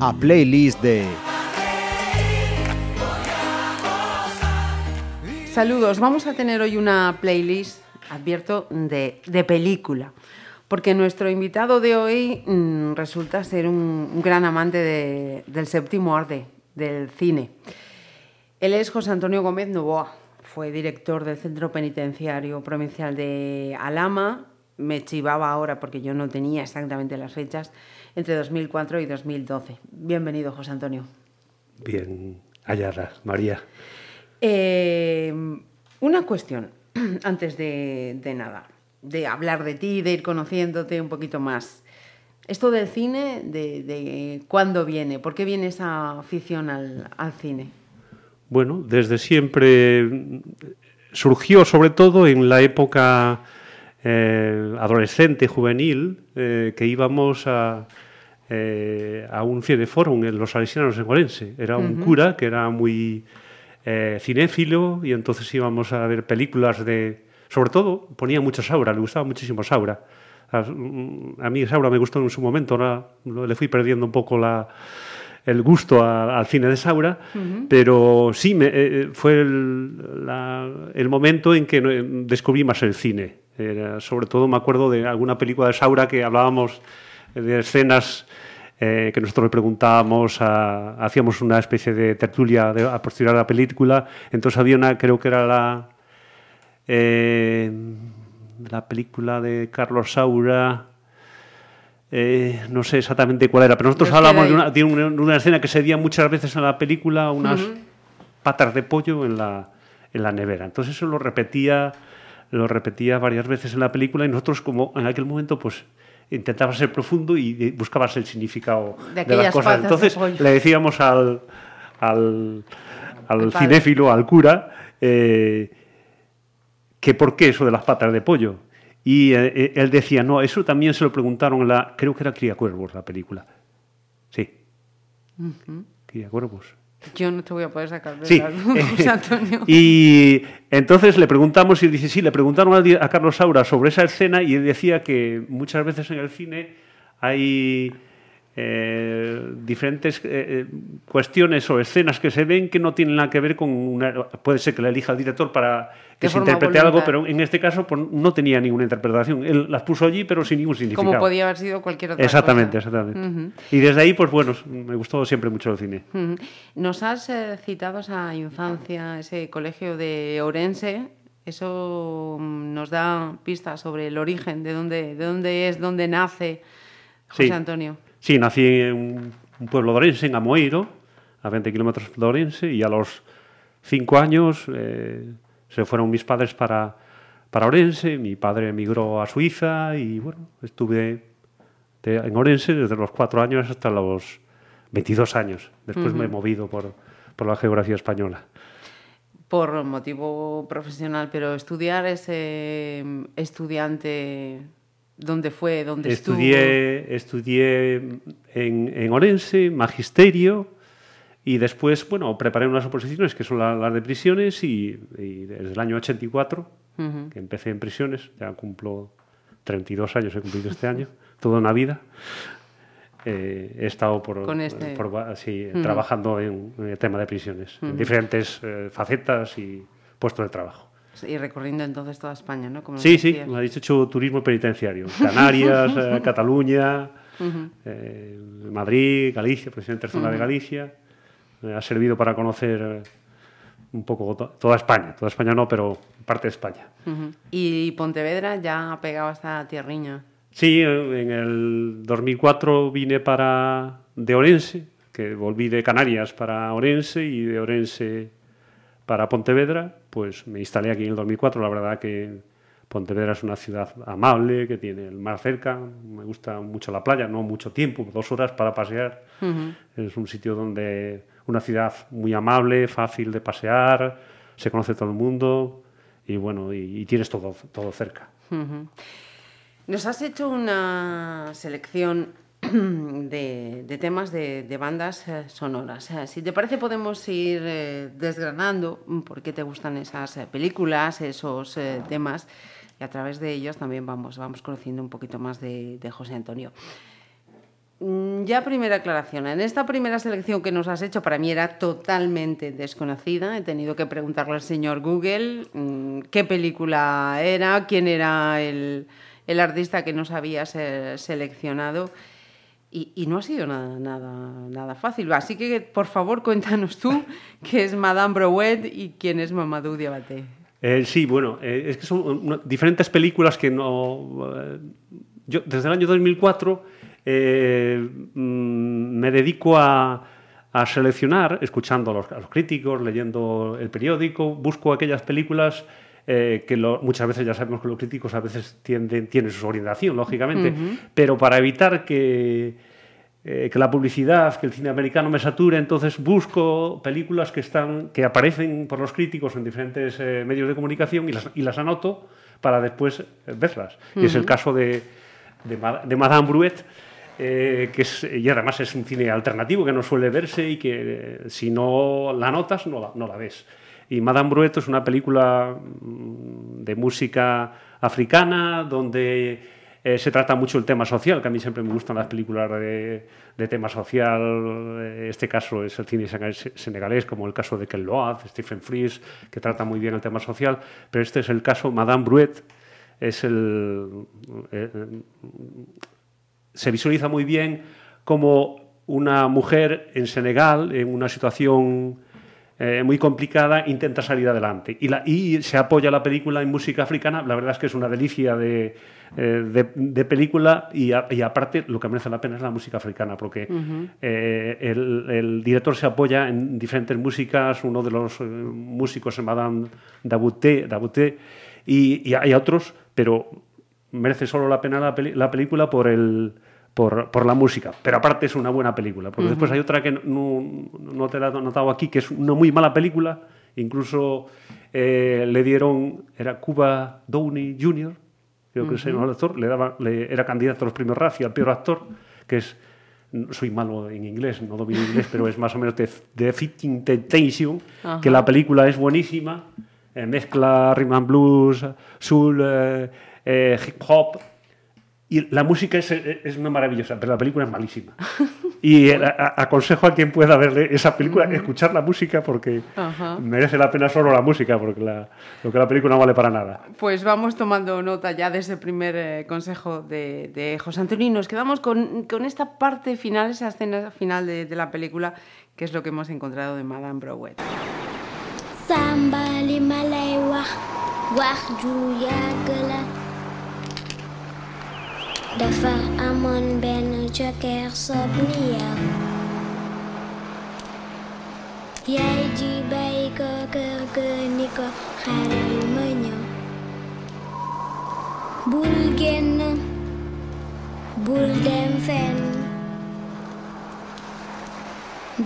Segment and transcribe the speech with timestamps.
[0.00, 1.04] A playlist de
[5.52, 7.80] Saludos, vamos a tener hoy una playlist,
[8.10, 10.12] advierto, de, de película,
[10.68, 16.14] porque nuestro invitado de hoy mm, resulta ser un, un gran amante de- del séptimo
[16.16, 16.44] arte,
[16.74, 17.50] del cine.
[18.58, 24.46] Él es José Antonio Gómez Novoa, fue director del Centro Penitenciario Provincial de Alama,
[24.78, 27.70] me chivaba ahora porque yo no tenía exactamente las fechas,
[28.14, 29.76] entre 2004 y 2012.
[29.90, 31.04] Bienvenido, José Antonio.
[31.84, 33.62] Bien hallada, María.
[34.40, 35.34] Eh,
[36.00, 36.70] una cuestión,
[37.24, 38.68] antes de, de nada,
[39.02, 41.82] de hablar de ti, de ir conociéndote un poquito más.
[42.46, 45.18] Esto del cine, de, de cuándo viene?
[45.18, 47.70] ¿Por qué viene esa afición al, al cine?
[48.48, 50.08] Bueno, desde siempre
[51.12, 53.40] surgió sobre todo en la época
[54.04, 57.88] eh, adolescente, juvenil, eh, que íbamos a,
[58.48, 61.54] eh, a un cineforum en los Salesianos en Orense.
[61.58, 63.24] Era un cura que era muy
[64.18, 67.24] cinéfilo y entonces íbamos a ver películas de...
[67.48, 70.00] Sobre todo ponía mucho Saura, le gustaba muchísimo Saura.
[70.50, 74.10] A, mm, a mí Saura me gustó en su momento, ahora le fui perdiendo un
[74.10, 74.68] poco la,
[75.46, 77.18] el gusto a- al cine de Saura,
[77.68, 82.92] pero sí, me- eh, fue el, la- el momento en que eh, descubrí más el
[82.94, 83.36] cine.
[83.56, 86.82] Era- sobre todo me acuerdo de alguna película de Saura que hablábamos
[87.34, 88.26] de escenas
[88.78, 93.38] eh, que nosotros le preguntábamos, a- hacíamos una especie de tertulia de, a posterior a
[93.38, 95.88] la película, entonces había una, creo que era la,
[96.86, 97.70] eh,
[98.70, 100.86] la película de Carlos Saura,
[102.12, 105.36] eh, no sé exactamente cuál era, pero nosotros hablamos de una, de una- de una
[105.36, 107.60] escena que se veía muchas veces en la película, unas
[108.42, 109.70] patas de pollo en la,
[110.12, 110.64] en la nevera.
[110.64, 111.92] Entonces eso lo repetía,
[112.52, 115.84] lo repetía varias veces en la película y nosotros como en aquel momento pues
[116.30, 119.78] intentaba ser profundo y de- buscabas el significado De de, aquellas las cosas.
[119.82, 121.40] de Entonces le decíamos al,
[122.00, 122.62] al,
[123.28, 125.70] al cinéfilo, al cura, eh,
[127.00, 128.56] que por qué eso de las patas de pollo.
[129.08, 132.34] Y eh, eh, él decía, no, eso también se lo preguntaron la, creo que era
[132.34, 133.46] Cría Cuervos la película.
[134.30, 134.50] Sí.
[136.06, 136.74] Cría Cuervos.
[137.14, 138.42] Yo no te voy a poder sacar de Sí.
[138.90, 139.62] José Antonio.
[139.68, 144.02] y entonces le preguntamos, y dice, sí, le preguntaron a, a Carlos Saura sobre esa
[144.02, 146.74] escena y él decía que muchas veces en el cine
[147.20, 147.92] hay
[148.58, 150.66] eh, diferentes eh, eh,
[151.06, 154.14] cuestiones o escenas que se ven que no tienen nada que ver con una...
[154.24, 157.38] Puede ser que la elija el director para que De se interprete algo, pero en
[157.40, 159.44] este caso pues, no tenía ninguna interpretación.
[159.44, 161.06] Él las puso allí, pero sin ningún significado.
[161.06, 162.88] Como podía haber sido cualquier otra Exactamente, cosa.
[162.88, 163.54] exactamente.
[163.70, 166.04] Y desde ahí, pues bueno, me gustó siempre mucho el cine.
[166.74, 171.08] Nos has eh, citado esa infancia, ese colegio de Orense.
[171.44, 176.62] Eso mm, nos da pistas sobre el origen, de dónde, de dónde es, dónde nace
[177.28, 177.52] José Sí.
[177.52, 177.98] Antonio.
[178.26, 180.88] Sí, nací en un, pueblo de Orense, en Amoeiro,
[181.44, 183.22] a 20 kilómetros de Orense, y a los
[183.82, 185.32] cinco años eh,
[185.68, 186.96] se fueron mis padres para,
[187.52, 188.18] para Orense.
[188.18, 191.22] Mi padre emigró a Suiza y bueno, estuve
[192.02, 194.40] de- en Orense desde los cuatro años hasta los
[194.90, 195.70] 22 años.
[195.86, 196.94] Después me he movido por,
[197.36, 198.42] por la geografía española.
[199.46, 203.04] Por motivo profesional, pero estudiar ese
[203.36, 204.62] estudiante,
[205.16, 205.84] ¿dónde fue?
[205.84, 207.96] ¿Dónde Estudié, estudié
[208.54, 210.68] en, en Orense, magisterio,
[211.44, 215.72] y después, bueno, preparé unas oposiciones que son la- las de prisiones y, y desde
[215.72, 216.68] el año 84,
[216.98, 217.30] Ujú.
[217.30, 219.12] que empecé en prisiones, ya cumplo
[219.64, 221.06] 32 años, he cumplido este año,
[221.40, 222.00] toda una vida.
[223.24, 227.78] eh, he estado por, Con este- por sí, trabajando en, en el tema de prisiones,
[227.82, 229.84] en diferentes eh, facetas y
[230.18, 230.85] puestos de trabajo.
[231.24, 232.82] Y recorriendo entonces toda España, ¿no?
[232.82, 235.06] Como Sí, sí, me habéis hecho turismo penitenciario.
[235.18, 237.08] Canarias, eh, Cataluña,
[237.84, 238.38] eh,
[238.70, 240.92] Madrid, Galicia, presidente de zona de Galicia.
[241.62, 243.02] Me ha servido para conocer eh,
[243.92, 245.14] un poco to- toda España.
[245.18, 246.86] Toda España no, pero parte de España.
[247.50, 250.24] Y Pontevedra ya ha pegado esta tierriña.
[250.50, 257.24] Sí, eh, en el 2004 vine para de Orense, que volví de Canarias para Orense
[257.24, 258.30] y de Orense
[259.06, 261.60] para Pontevedra, pues me instalé aquí en el 2004.
[261.60, 262.38] La verdad que
[262.88, 267.28] Pontevedra es una ciudad amable, que tiene el mar cerca, me gusta mucho la playa,
[267.28, 269.24] no mucho tiempo, dos horas para pasear.
[269.94, 274.18] Es un sitio donde una ciudad muy amable, fácil de pasear,
[274.56, 275.82] se conoce todo el mundo
[276.26, 278.30] y bueno, y, y tienes todo, todo cerca.
[279.86, 282.32] Nos has hecho una selección
[282.72, 286.10] de, temas de, bandas eh, sonoras.
[286.10, 291.20] Eh, Si te parece, podemos ir eh, desgranando mm, por qué te gustan esas películas,
[291.20, 291.78] esos
[292.08, 292.46] temas,
[292.98, 296.72] y a través de ellos también vamos, vamos conociendo un poquito más de, José Antonio.
[298.00, 299.46] Mm, Ya primera aclaración.
[299.46, 303.56] En esta primera selección que nos has hecho, para mí era totalmente desconocida.
[303.56, 309.06] He tenido que preguntarle al señor Google mm, qué película era, quién era el,
[309.46, 310.70] el artista que nos habías
[311.16, 312.10] seleccionado.
[312.96, 315.30] Y, y no ha sido nada, nada, nada fácil.
[315.32, 317.10] Así que, por favor, cuéntanos tú
[317.70, 320.44] qué es Madame Brouet y quién es Mamadou Diabaté.
[320.80, 324.50] Eh, sí, bueno, eh, es que son una- diferentes películas que no...
[324.56, 324.78] eh,
[325.46, 326.82] yo desde el año 2004
[327.26, 330.24] eh, mm, me dedico a,
[330.72, 335.84] a seleccionar, escuchando a los, a los críticos, leyendo el periódico, busco aquellas películas
[336.28, 339.66] eh, que lo- muchas veces ya sabemos que los críticos a veces tienden, tienen su
[339.66, 340.74] orientación, lógicamente,
[341.14, 342.74] pero para evitar que,
[343.48, 348.08] eh, que la publicidad, que el cine americano me sature, entonces busco películas que están
[348.08, 351.78] que aparecen por los críticos en diferentes eh, medios de comunicación y las, y las
[351.78, 352.28] anoto
[352.60, 353.24] para después eh,
[353.56, 353.96] verlas.
[354.16, 355.00] Y es el caso de,
[355.64, 356.84] de, de Madame Brouet,
[357.38, 360.94] eh, que es, y además es un cine alternativo que no suele verse y que
[360.94, 363.66] eh, si no la notas no la, no la ves.
[364.08, 369.75] Y Madame Brouet es una película mm, de música africana donde
[370.06, 372.70] eh, se trata mucho el tema social, que a mí siempre me gustan las películas
[372.70, 373.26] de,
[373.58, 374.40] de tema social.
[375.00, 376.28] Eh, Este caso es el cine
[376.76, 379.20] senegalés, como el caso de Ken Loach, Stephen Fries,
[379.50, 380.78] que trata muy bien el tema social.
[381.10, 382.62] Pero este es el caso, Madame Brouet
[383.18, 384.26] es el,
[384.70, 384.90] eh,
[386.72, 387.82] se visualiza muy bien
[388.22, 392.20] como una mujer en Senegal, en una situación
[392.78, 394.96] eh, muy complicada, intenta salir adelante.
[395.00, 397.42] Y, la- y se apoya la película en música africana.
[397.42, 398.94] La verdad es que es una delicia de,
[399.36, 399.40] eh,
[399.72, 402.98] de- de película y, a- y aparte lo que merece la pena es la música
[402.98, 403.66] africana, porque
[404.20, 407.82] eh, el, el director se apoya en diferentes músicas.
[407.82, 409.86] Uno de los músicos es Madame
[410.22, 411.38] Dabouté, Dabouté
[411.86, 413.50] y, y hay otros, pero
[414.12, 416.52] merece solo la pena la, peli- la película por el
[416.96, 420.12] por, por la música, pero aparte es una buena película, porque después hay otra que
[420.12, 420.64] no,
[420.98, 423.38] no te la he notado aquí, que es una muy mala película,
[423.76, 424.46] incluso
[424.94, 428.14] eh, le dieron, era Cuba Downey Jr.,
[428.72, 431.52] creo que es el actor, le daba, le- era candidato a los premios Razzie al
[431.52, 432.00] peor actor,
[432.46, 432.74] que es,
[433.50, 437.04] soy malo en inglés, no domino inglés, pero es más o menos de, de Fitting
[437.04, 437.78] Temptation,
[438.22, 439.64] que la película es buenísima,
[440.14, 441.84] eh, mezcla rhythm and blues,
[442.18, 443.10] soul, eh,
[443.44, 444.38] eh, hip hop,
[445.28, 448.12] y la música es, es una maravillosa, pero la película es malísima.
[448.82, 452.82] Y eh, a- a- aconsejo a quien pueda ver esa película, escuchar la música porque
[452.94, 453.36] Ajá.
[453.40, 455.28] merece la pena solo la música, porque la-
[455.64, 456.82] lo que la película no vale para nada.
[456.98, 461.30] Pues vamos tomando nota ya de ese primer eh, consejo de, de José Antonio y
[461.30, 465.34] nos quedamos con, con esta parte final, esa escena final de, de la película,
[465.74, 467.56] que es lo que hemos encontrado de Madame Brouet.
[468.86, 470.68] Samba li ma lay wax
[475.58, 475.92] dafa
[476.28, 478.98] amoon benn jokkeer sob ni yow
[482.14, 484.26] yaay ji bàyyi ko kër ga
[484.56, 484.86] ni ko
[485.22, 486.40] xaaral ma ñëw
[488.70, 489.60] bul génn
[491.26, 492.38] bul dem fenn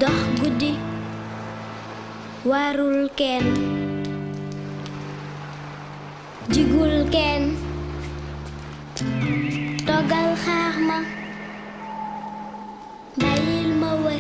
[0.03, 0.73] dox guddi
[2.51, 3.47] warul kenn
[6.55, 7.45] jigul kenn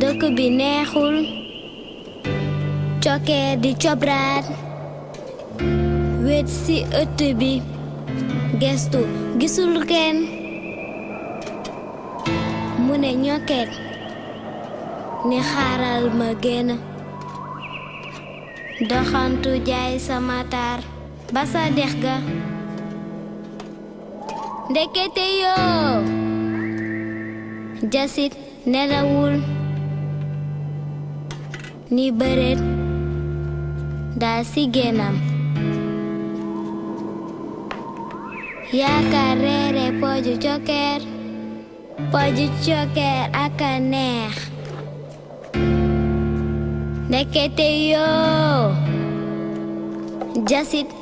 [0.00, 1.16] dëkk bi neexul
[3.04, 4.44] cokkee di cobraan
[6.24, 7.52] wét ci ëtt bi
[8.62, 9.00] gestu
[9.40, 10.16] gisul kenn
[12.84, 13.70] mu ne ñokket
[15.28, 16.68] ni xaaral ma génn
[18.90, 20.80] doxantu jaay sama taar
[21.32, 22.20] Basa derga.
[24.68, 25.56] Dekete yo.
[27.88, 28.36] Jasit
[28.68, 29.40] nelawul.
[31.88, 32.60] Ni beret.
[34.20, 35.16] Da si genam.
[38.68, 41.00] Ya karere poju pooju
[42.12, 42.76] Poju
[43.32, 44.36] aka neex
[47.08, 48.08] Dekete yo.
[50.48, 51.01] jasit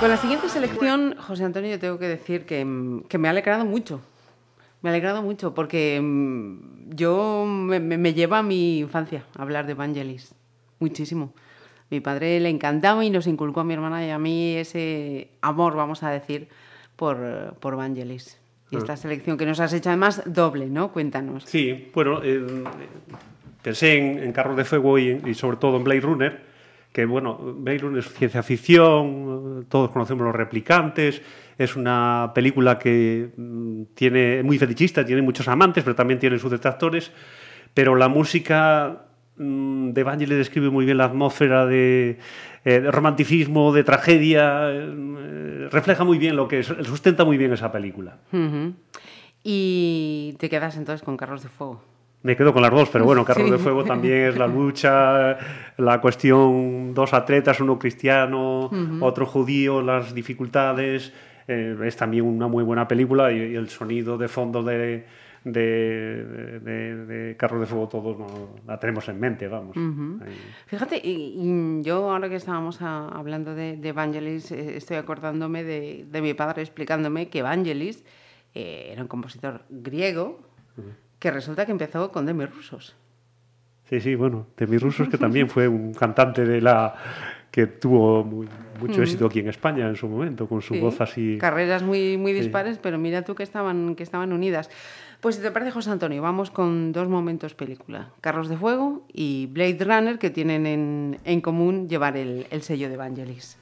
[0.00, 3.30] con la siguiente selección, José Antonio, yo tengo que decir que, mm, que me ha
[3.32, 4.00] alegrado mucho.
[4.82, 9.74] Me ha alegrado mucho porque mm, yo me, me- lleva a mi infancia hablar de
[9.74, 10.34] Vangelis.
[10.78, 11.32] Muchísimo.
[11.90, 15.74] Mi padre le encantaba y nos inculcó a mi hermana y a mí ese amor,
[15.74, 16.48] vamos a decir,
[16.96, 18.38] por, por Vangelis.
[18.70, 20.92] Y esta selección que nos has hecho además doble, ¿no?
[20.92, 21.44] Cuéntanos.
[21.44, 22.64] Sí, bueno, eh,
[23.62, 26.47] pensé en, en Carros de Fuego y, y sobre todo en Blade Runner,
[26.92, 31.22] que bueno, Runner es ciencia ficción, todos conocemos los replicantes,
[31.58, 36.50] es una película que mm, tiene muy fetichista, tiene muchos amantes, pero también tiene sus
[36.50, 37.12] detractores,
[37.74, 39.04] pero la música
[39.36, 42.18] mm, de Vangelis describe muy bien la atmósfera de,
[42.64, 47.72] eh, romanticismo, de tragedia, eh, refleja muy bien lo que es, sustenta muy bien esa
[47.72, 48.18] película.
[49.42, 51.82] Y te quedas entonces con Carros de Fuego.
[52.22, 53.50] Me quedo con las dos, pero bueno, Carros Sí.
[53.52, 55.38] de Fuego también es la lucha,
[55.76, 58.70] la cuestión, dos atletas, uno cristiano,
[59.00, 61.12] otro judío, las dificultades.
[61.50, 65.06] eh, es también una muy buena película y, y el sonido de fondo de,
[65.44, 69.74] de, de- de Carros de Fuego todos no- la tenemos en mente, vamos.
[70.66, 75.64] Fíjate, y, y yo ahora que estábamos a- hablando de, de Vangelis, eh, estoy acordándome
[75.64, 78.04] de, de mi padre explicándome que Vangelis
[78.54, 80.40] eh, era un compositor griego
[81.18, 82.94] que resulta que empezó con Demi Rusos.
[83.88, 86.94] Sí, sí, bueno, Demi Rusos, que también fue un cantante de la
[87.50, 88.46] que tuvo muy-
[88.78, 91.38] mucho éxito aquí en España en su momento, con su Sí, voz así.
[91.38, 92.40] Carreras muy, muy Sí.
[92.40, 94.68] dispares, pero mira tú que estaban, que estaban unidas.
[95.20, 98.10] Pues si te parece, José Antonio, vamos con dos momentos película.
[98.20, 102.88] Carros de Fuego y Blade Runner, que tienen en, en común llevar el, el sello
[102.90, 103.56] de Vangelis.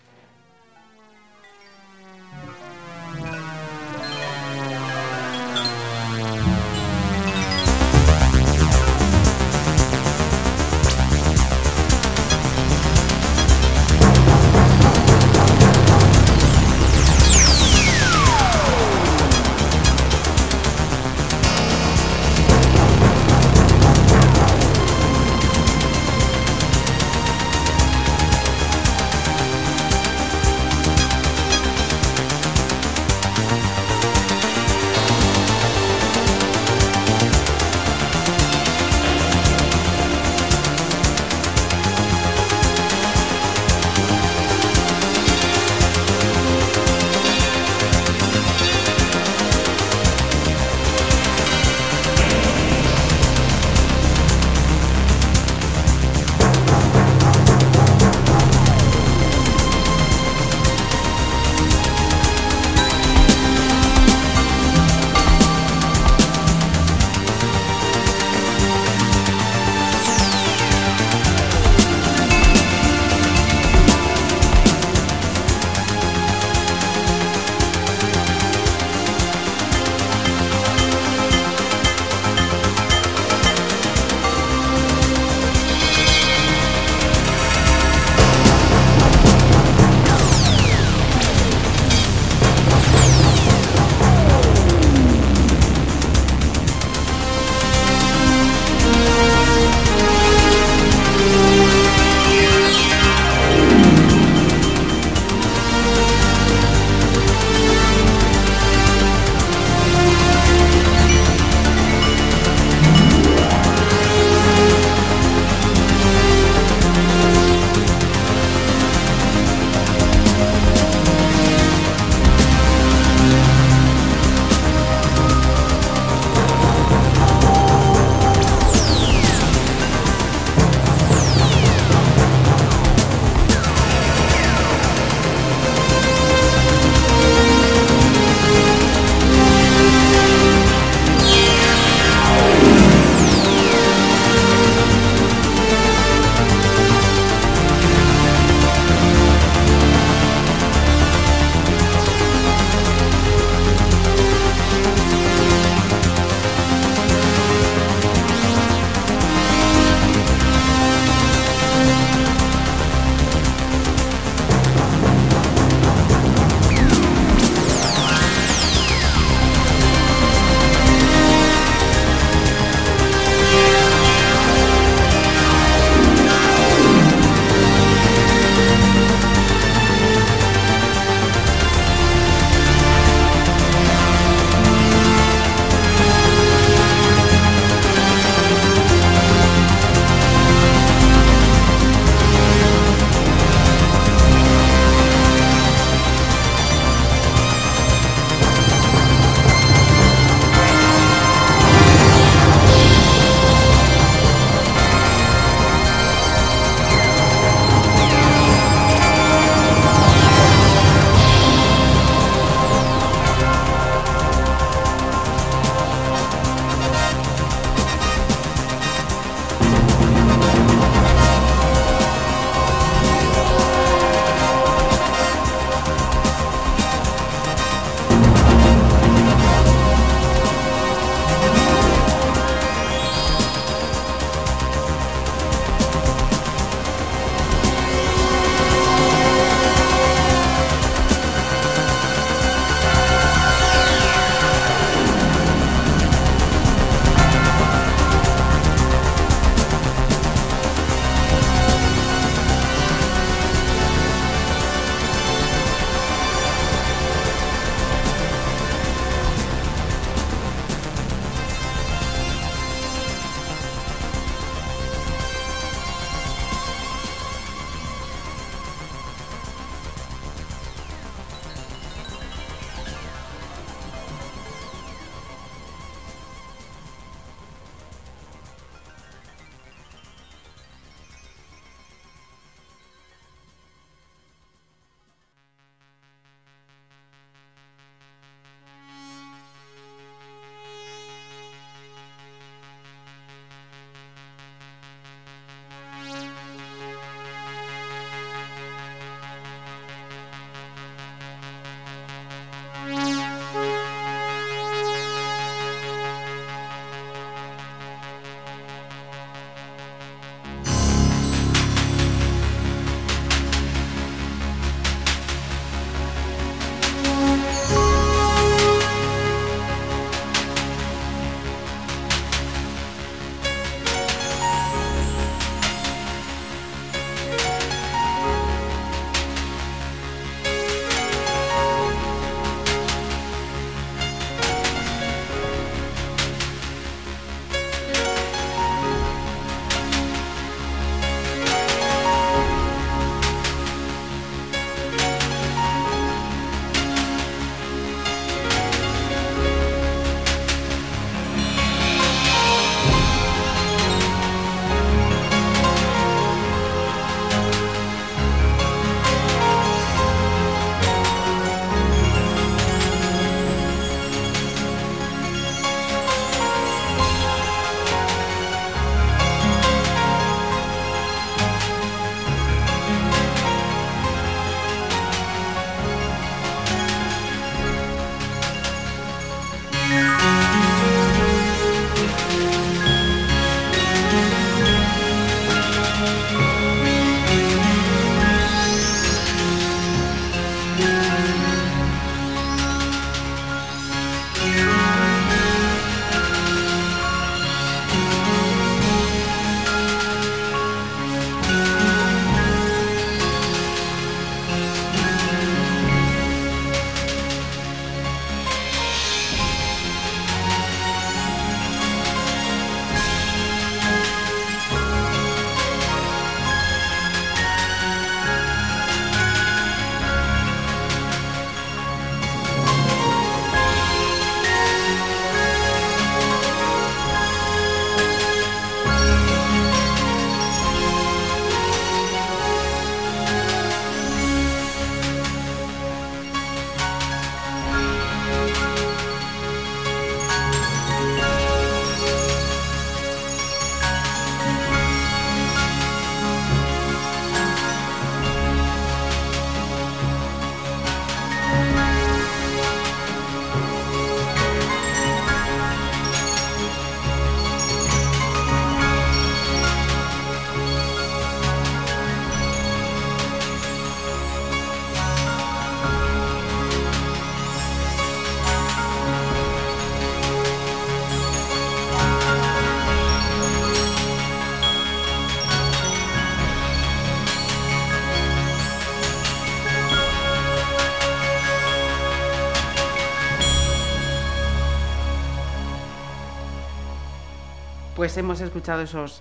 [488.06, 489.20] Pues hemos escuchado esos,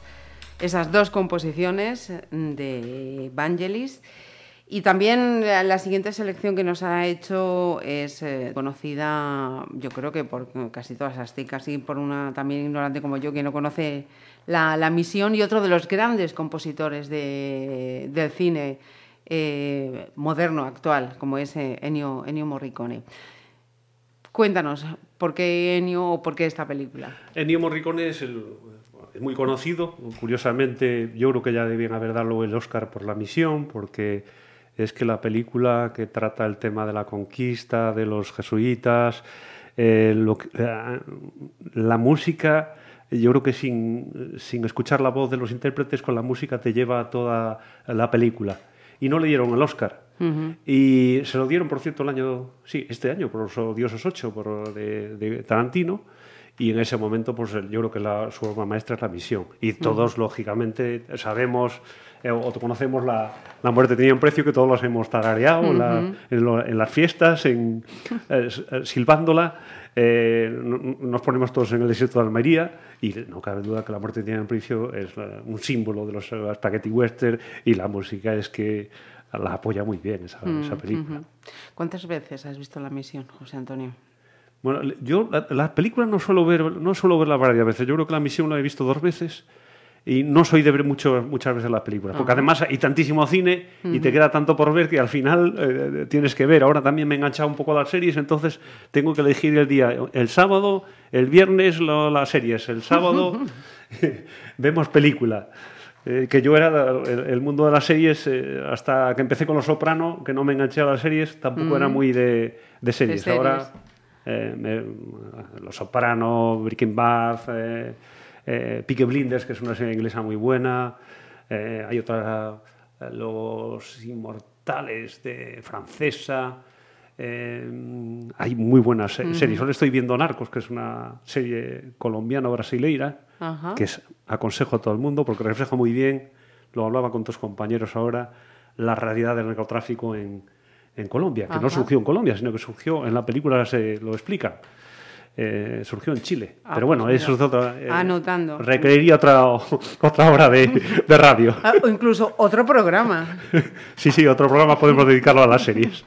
[0.62, 4.04] esas dos composiciones de Vangelis.
[4.68, 10.24] Y también la, siguiente selección que nos ha hecho es eh, conocida, yo creo que
[10.24, 14.06] por casi todas las chicas y por una también ignorante como yo que no conoce
[14.46, 18.78] la, la misión y otro de los grandes compositores de- del cine
[19.26, 23.02] eh, moderno, actual, como es eh, Ennio, Ennio Morricone.
[24.32, 24.86] Cuéntanos,
[25.18, 27.16] ¿por qué Ennio o por qué esta película?
[27.36, 28.44] Ennio Morricone es, el-
[29.20, 29.96] muy conocido.
[30.20, 34.26] Curiosamente, yo creo que ya debían haber dado el Oscar por la misión, porque
[34.78, 39.24] es que la película que trata el tema de la conquista, de los jesuitas,
[39.78, 40.16] eh,
[40.58, 41.00] eh,
[41.74, 42.76] la música,
[43.12, 46.74] yo creo que sin, sin escuchar la voz de los intérpretes, con la música te
[46.74, 48.60] lleva a toda la película.
[49.00, 50.04] Y no le dieron el Oscar.
[50.66, 54.34] Y se lo dieron, por cierto, el año, sí, este año, por los Odiosos 8,
[54.34, 56.02] por, de, de Tarantino.
[56.58, 59.46] Y en ese momento, pues yo creo que la, su obra maestra es la misión.
[59.60, 61.82] Y todos, lógicamente, sabemos
[62.24, 65.78] eh, o conocemos la, la muerte tenía un precio que todos los hemos tarareado en,
[65.80, 66.00] la-
[66.32, 67.84] en lo- en las fiestas, en,
[68.30, 69.60] eh, eh, silbándola.
[69.96, 74.00] Eh, nos ponemos todos en el desierto de Almería y no cabe duda que la
[74.00, 78.50] muerte tenía un precio es un símbolo de los spaghetti western y la música es
[78.50, 78.90] que
[79.32, 81.22] la apoya muy bien esa, esa película.
[81.74, 83.92] ¿Cuántas veces has visto la misión, José Antonio?
[84.62, 87.88] Bueno, yo la, la película no suelo ver, no suelo verla varias veces.
[87.88, 89.46] Yo creo que la misión la he visto dos veces
[90.08, 93.66] y no soy de ver mucho, muchas veces las películas, porque además hay tantísimo cine
[93.84, 96.62] y te queda tanto por ver que al final eh, tienes que ver.
[96.62, 98.60] Ahora también me he enganchado un poco a las series, entonces
[98.92, 99.96] tengo que elegir el día.
[100.14, 103.40] El sábado, el viernes lo- las series, el sábado
[104.58, 105.50] vemos película.
[106.08, 109.56] Eh, que yo era el, el mundo de las series eh, hasta que empecé con
[109.56, 113.24] Los Soprano, que no me enganché a las series, tampoco era muy de, de series.
[113.24, 113.40] series.
[113.40, 113.72] Ahora
[114.28, 117.40] eh, me- Los Soprano, Breaking Bad,
[118.46, 120.96] eh, Peaky Blinders, que es una serie inglesa muy buena.
[121.50, 122.58] eh, hay otra,
[123.00, 126.58] eh, Los Inmortales de francesa.
[127.18, 129.60] eh, hay muy buenas se- series.
[129.60, 133.20] Ahora estoy viendo Narcos, que es una serie colombiano-brasileira,
[133.76, 136.30] que es, aconsejo a todo el mundo porque refleja muy bien,
[136.74, 138.32] lo hablaba con tus compañeros ahora,
[138.78, 140.44] la realidad del narcotráfico en,
[140.98, 144.12] en Colombia, que no surgió en Colombia, sino que surgió, en la película se lo
[144.12, 144.60] explica,
[145.38, 146.56] eh, surgió en Chile.
[146.64, 147.76] Ah, Pero bueno, pues eso es mira, otra...
[147.80, 148.58] eh, anotando.
[148.58, 149.46] Requeriría otra,
[150.02, 151.56] otra hora de, de radio.
[151.64, 153.38] Ah, o incluso otro programa,
[153.96, 156.06] Sí, sí, otro programa podemos dedicarlo a las series.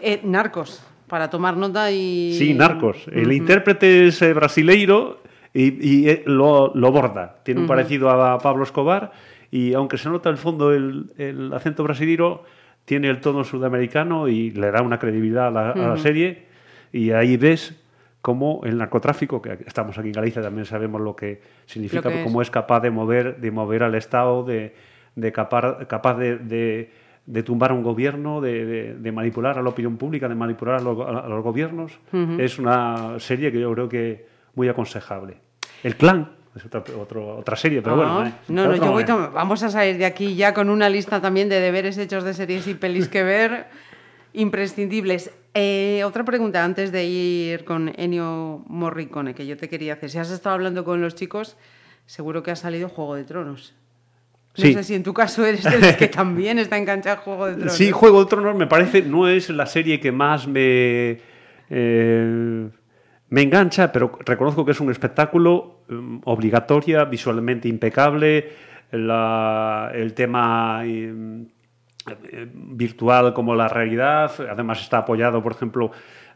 [0.00, 2.34] Eh, Narcos, para tomar nota y...
[2.38, 3.06] Sí, Narcos.
[3.12, 5.20] El intérprete es eh, brasileiro
[5.54, 7.36] y, y, lo, lo borda.
[7.42, 9.12] Tiene un parecido a Pablo Escobar
[9.50, 12.44] y aunque se nota el fondo el, el acento brasileiro,
[12.84, 16.46] tiene el tono sudamericano y le da una credibilidad a la, a la serie.
[16.92, 17.74] Y ahí ves
[18.28, 22.18] cómo el narcotráfico, que estamos aquí en Galicia también sabemos lo que significa, Lo que
[22.18, 22.24] es.
[22.24, 24.74] cómo es capaz de mover, de mover al Estado, de,
[25.16, 26.90] de capar- capaz de, de-
[27.24, 31.08] de tumbar a un gobierno, de, manipular a la opinión pública, de manipular a, lo-
[31.08, 31.98] a los gobiernos.
[32.38, 35.38] Es una serie que yo creo que muy aconsejable.
[35.82, 38.20] El Clan es otra, otro- otra serie, pero bueno.
[38.20, 41.22] Ah, eh, no, no, yo voy vamos a salir de aquí ya con una lista
[41.22, 43.68] también de deberes hechos de series y pelis que ver
[44.34, 45.30] imprescindibles.
[45.60, 50.08] Eh, otra pregunta antes de ir con Ennio Morricone que yo te quería hacer.
[50.08, 51.56] Si has estado hablando con los chicos,
[52.06, 53.74] seguro que ha salido Juego de Tronos.
[54.56, 54.72] No Sí.
[54.72, 57.54] sé si en tu caso eres de los que también está enganchado a Juego de
[57.54, 57.72] Tronos.
[57.74, 61.18] Sí, Juego de Tronos me parece, no es la serie que más me,
[61.70, 62.68] eh,
[63.30, 68.48] me engancha, pero reconozco que es un espectáculo mm, obligatoria, visualmente impecable,
[68.92, 71.46] la- el tema eh, eh,
[72.54, 75.90] virtual como la realidad, además está apoyado, por ejemplo,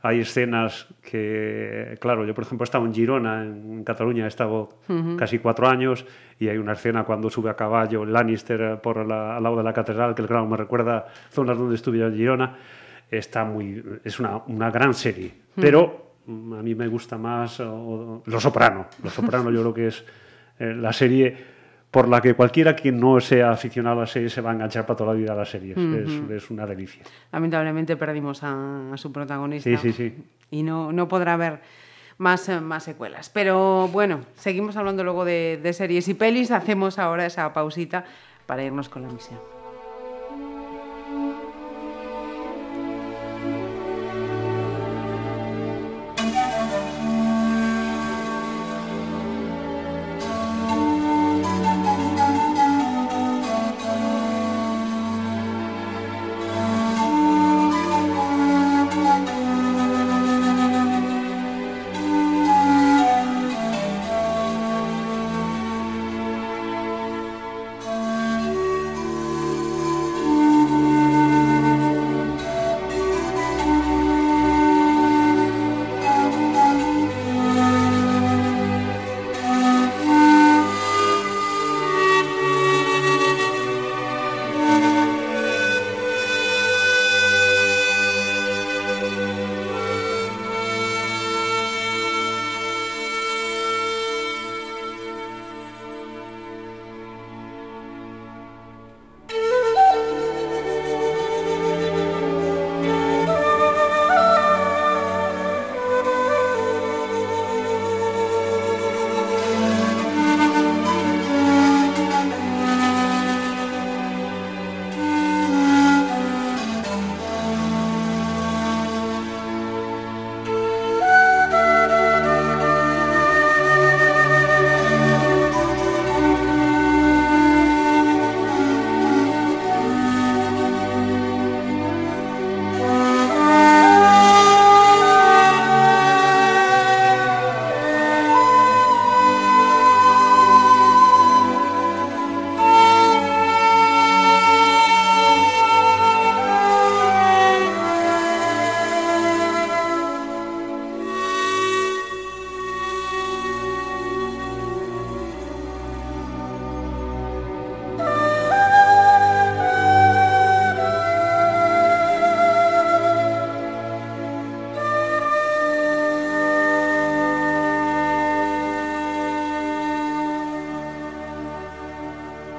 [0.05, 4.71] hay escenas que, claro, yo por ejemplo he estado en Girona, en Cataluña, he estado
[5.17, 6.05] casi cuatro años
[6.41, 9.63] y hay una escena cuando sube a caballo Lannister eh, por la- al lado de
[9.63, 12.57] la catedral, que claro, me recuerda zonas donde estuve en Girona,
[13.11, 18.23] está muy, es una, una gran serie, pero mm, a mí me gusta más o-
[18.27, 20.05] Los Soprano, Los Soprano yo creo que es
[20.59, 21.52] eh, la serie
[21.93, 24.87] por la que cualquiera que no sea aficionado a la serie se va a enganchar
[24.87, 25.77] para toda la vida a las series.
[25.77, 27.05] es, es una delicia.
[27.31, 29.69] Lamentablemente perdimos a, a su protagonista.
[29.69, 30.17] Sí, sí, sí.
[30.51, 31.61] Y no, no podrá haber
[32.17, 33.29] más, eh, más secuelas.
[33.29, 36.51] Pero bueno, seguimos hablando luego de, de series y pelis.
[36.51, 38.07] Hacemos ahora esa pausita
[38.47, 39.52] para irnos con la misión.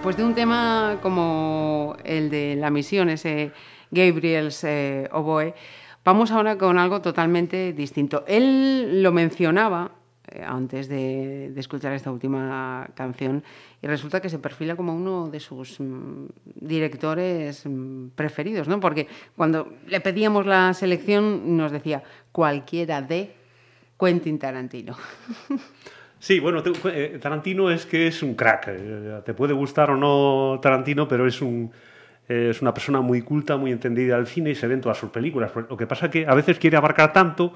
[0.04, 3.54] Pues de un tema como el de la misión, ese
[3.89, 5.54] Gabriel's eh, Oboe,
[6.04, 8.26] vamos ahora con algo totalmente distinto.
[8.28, 9.92] Él lo mencionaba
[10.28, 13.46] eh, antes de, escuchar esta última canción
[13.82, 18.82] y resulta que se perfila como uno de sus mm, directores mm, preferidos, ¿no?
[18.82, 23.34] Porque cuando le pedíamos la selección nos decía cualquiera de
[23.98, 24.98] Quentin Tarantino.
[26.23, 28.67] Sí, bueno, te- eh, Tarantino es que es un crack.
[28.69, 31.69] Eh, Te puede gustar o no Tarantino, pero es un
[32.29, 34.97] eh, es una persona muy culta, muy entendida del cine y se ve en todas
[34.97, 35.51] sus películas.
[35.69, 37.51] Lo que pasa es que a veces quiere abarcar tanto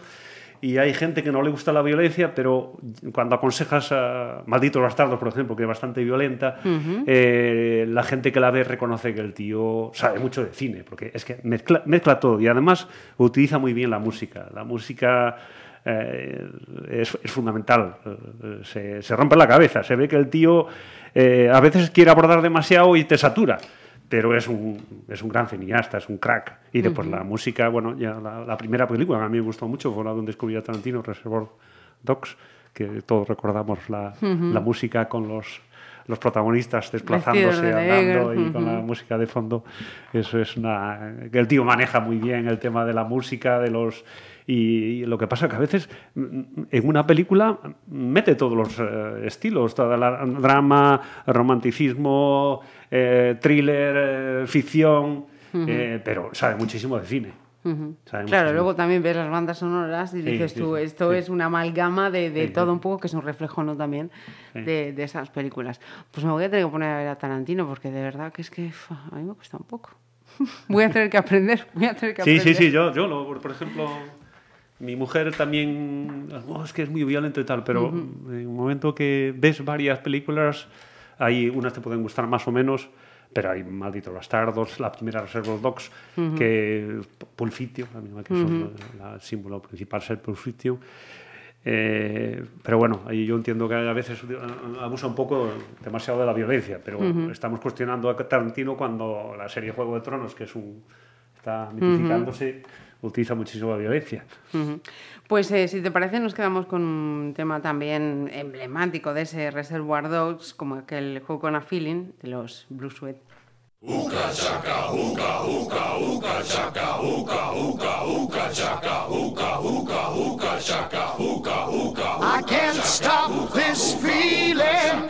[0.60, 2.73] y hay gente que no le gusta la violencia, pero
[3.13, 6.60] cuando aconsejas a Malditos Bastardos, por ejemplo, que es bastante violenta,
[7.06, 11.12] eh, la gente que la ve reconoce que el tío sabe mucho de cine, porque
[11.13, 14.49] es que mezcla, mezcla todo y además utiliza muy bien la música.
[14.53, 15.38] La música
[15.86, 16.48] eh,
[16.90, 17.96] es, es fundamental.
[18.06, 19.84] Eh, Se, se rompe la cabeza.
[19.84, 20.68] Se ve que el tío
[21.16, 23.58] eh, a veces quiere abordar demasiado y te satura.
[24.10, 24.78] Pero es un,
[25.10, 26.60] es un gran cineasta, es un crack.
[26.72, 29.68] Y después la música, bueno, ya la, la primera película que a mí me gustó
[29.68, 31.48] mucho fue la donde descubrí a Tarantino, Reservoir
[32.04, 32.38] Dogs,
[32.74, 35.60] que todos recordamos la, la música con los,
[36.06, 39.66] los protagonistas desplazándose, de andando y con la música de fondo.
[40.13, 41.13] Eso es una.
[41.30, 44.06] que el tío maneja muy bien el tema de la música, de los.
[44.50, 49.26] Y, lo que pasa que a veces mm, en una película mete todos los eh,
[49.28, 53.96] estilos, toda la drama, romanticismo, eh, thriller,
[54.44, 57.32] eh, ficción, eh, pero sabe muchísimo de cine.
[57.64, 58.52] Claro, muchísimo.
[58.54, 61.18] luego también ves las bandas sonoras y Sí, dices sí, tú, sí, esto sí.
[61.18, 62.72] es una amalgama de, de Sí, todo sí.
[62.72, 63.76] un poco, que es un reflejo ¿no?
[63.76, 64.10] también
[64.54, 64.62] Sí.
[64.62, 65.82] de, de esas películas.
[66.12, 68.42] Pues me voy a tener que poner a ver a Tarantino porque de verdad que
[68.42, 69.90] es que uf, a mí me cuesta un poco.
[70.70, 72.56] voy a tener que aprender, voy a tener que Sí, aprender.
[72.56, 73.86] sí, sí, yo, yo lo- por ejemplo,
[74.80, 78.94] mi mujer también, "Oh, es que es muy violento y tal, pero en un momento
[78.94, 80.68] que ves varias películas,
[81.18, 82.90] hay unas te pueden gustar más o menos,
[83.34, 85.92] pero hay Malditos Bastardos, la primera Reservoir Dogs,
[86.38, 87.00] que
[87.36, 90.78] Pulp Fiction, la misma que son la- el símbolo principal es el Pulp Fiction.
[91.70, 94.24] Eh, pero bueno, ahí yo entiendo que a veces
[94.80, 95.50] abusa un poco
[95.84, 97.00] demasiado de la violencia, pero
[97.32, 100.84] estamos cuestionando a Tarantino cuando la serie Juego de Tronos, que es un
[101.36, 102.63] está mitificándose,
[103.08, 104.26] utiliza muchísimo la violencia.
[105.28, 110.08] Pues eh, si te parece, nos quedamos con un tema también emblemático de ese Reservoir
[110.08, 113.17] Dogs, como aquel Hook on a Feeling de los Blue Sweat.
[122.20, 125.10] I can't stop this feeling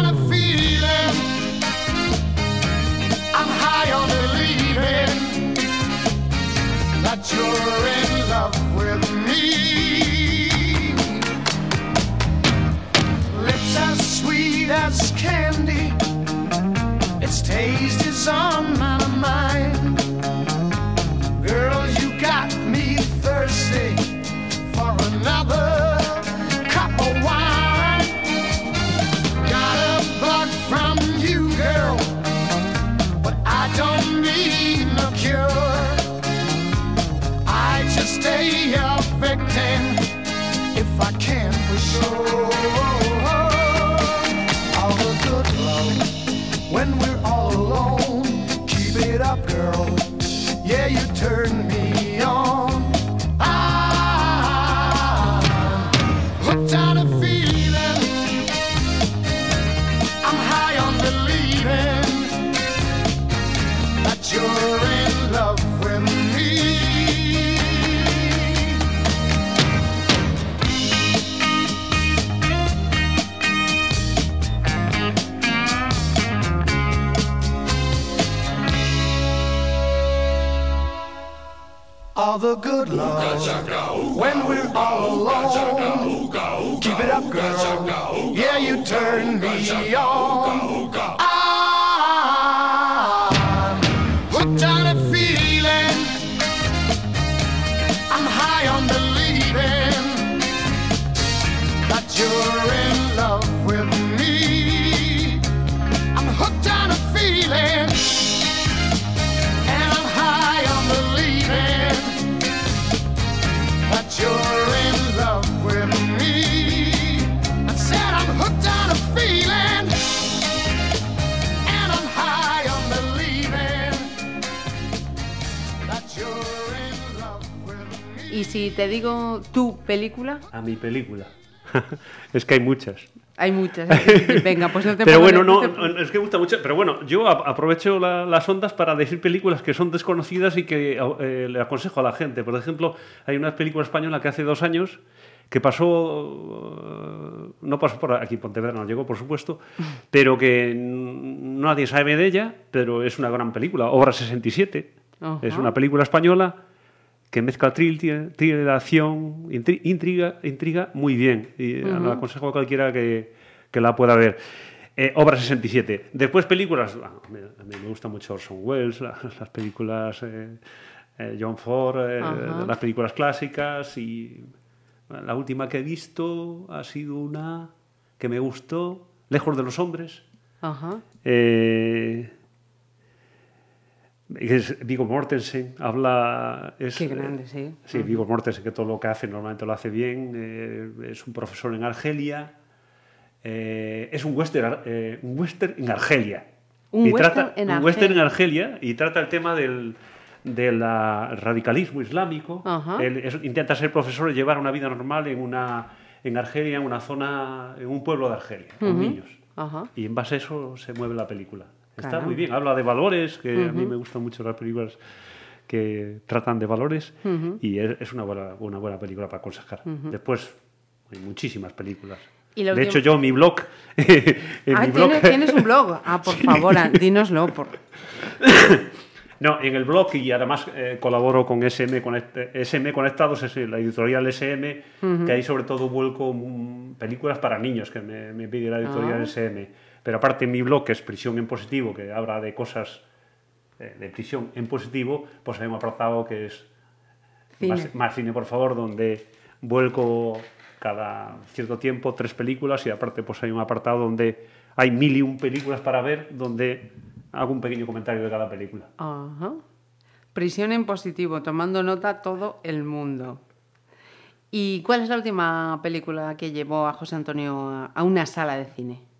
[40.93, 41.60] if I can
[82.31, 86.31] All the good love when we're all alone.
[86.79, 88.31] Keep it up, girl.
[88.33, 90.95] Yeah, you turn me on.
[91.19, 91.30] I'm
[128.51, 131.25] si te digo tu película, A mi película.
[132.33, 133.01] es que hay muchas.
[133.37, 133.87] hay muchas.
[134.43, 135.63] Venga, pues no te Pero bueno, no,
[135.97, 136.57] es que me gusta mucho.
[136.61, 140.99] Pero bueno, yo aprovecho la- las ondas para decir películas que son desconocidas y que
[141.19, 142.43] eh, le aconsejo a la gente.
[142.43, 144.99] Por ejemplo, hay una película española que hace dos años
[145.49, 149.59] que pasó, eh, no pasó por aquí Pontevedra, no llegó por supuesto,
[150.11, 154.93] pero que nadie sabe de ella, pero es una gran película, Obra 67.
[155.21, 155.39] Ajá.
[155.41, 156.55] Es una película española
[157.31, 161.49] que mezcla thriller, thriller, acción, intri- intriga, intriga muy bien.
[161.57, 163.33] Y eh, le aconsejo a cualquiera que,
[163.71, 164.37] que la pueda ver.
[164.97, 166.07] Eh, Obra 67.
[166.13, 166.95] Después películas,
[167.29, 170.57] bueno, a mí me gusta mucho Orson Welles, la- las, películas eh,
[171.17, 171.97] eh, John Ford,
[172.67, 174.43] las películas clásicas y
[175.07, 177.69] bueno, la última que he visto ha sido una
[178.17, 180.23] que me gustó, Lejos de los hombres.
[180.59, 180.99] Ajá.
[181.23, 182.29] Eh,
[184.39, 186.75] es Viggo Mortensen habla.
[186.79, 187.75] Es, Qué grande, sí.
[187.85, 190.31] Sí, Viggo Mortensen, que todo lo que hace normalmente lo hace bien.
[190.35, 192.53] eh, es un profesor en Argelia.
[193.43, 196.45] eh, es un western, eh, un western en Argelia.
[196.91, 198.77] Un Y western trata, en un western en Argelia.
[198.81, 199.95] Y trata el tema del,
[200.43, 202.61] del radicalismo islámico.
[202.65, 202.97] Ajá.
[203.03, 205.87] Él es- intenta ser profesor y llevar una vida normal en, una,
[206.23, 209.25] en Argelia, en una zona, en un pueblo de Argelia, con niños.
[209.95, 211.65] Y en base a eso se mueve la película.
[212.01, 212.25] Está Caramba.
[212.27, 214.97] muy bien, habla de valores, que a mí me gustan mucho las películas
[215.67, 217.13] que tratan de valores
[217.61, 219.81] y es, una, buena, una buena película para aconsejar.
[219.85, 220.53] Después
[221.11, 222.19] hay muchísimas películas.
[222.53, 223.61] Y de hecho, yo mi blog...
[223.95, 226.01] en Ah, mi blog- ¿tienes, tienes un blog.
[226.03, 227.47] Ah, por favor, dínoslo.
[227.47, 227.67] Por...
[229.39, 233.79] No, en el blog y además eh, colaboro con SM, Conect- SM Conectados, es la
[233.79, 234.83] editorial SM,
[235.25, 239.21] que ahí sobre todo vuelco mm, películas para niños que me, me pide la editorial
[239.21, 239.23] Ah.
[239.23, 239.67] SM.
[240.03, 243.01] Pero aparte en mi blog, que es Prisión en Positivo, que habla de cosas
[243.81, 246.67] eh, de prisión en positivo, pues hay un apartado que es
[247.57, 247.75] Cine.
[247.75, 249.27] Más, más cine, por favor, donde
[249.61, 250.39] vuelco
[250.79, 255.21] cada cierto tiempo tres películas y aparte pues hay un apartado donde hay mil y
[255.21, 256.91] un películas para ver, donde
[257.31, 258.87] hago un pequeño comentario de cada película.
[258.97, 259.53] Ajá.
[260.33, 263.41] Prisión en positivo, tomando nota todo el mundo.
[264.49, 268.65] ¿Y cuál es la última película que llevó a José Antonio a una sala de
[268.65, 269.10] cine?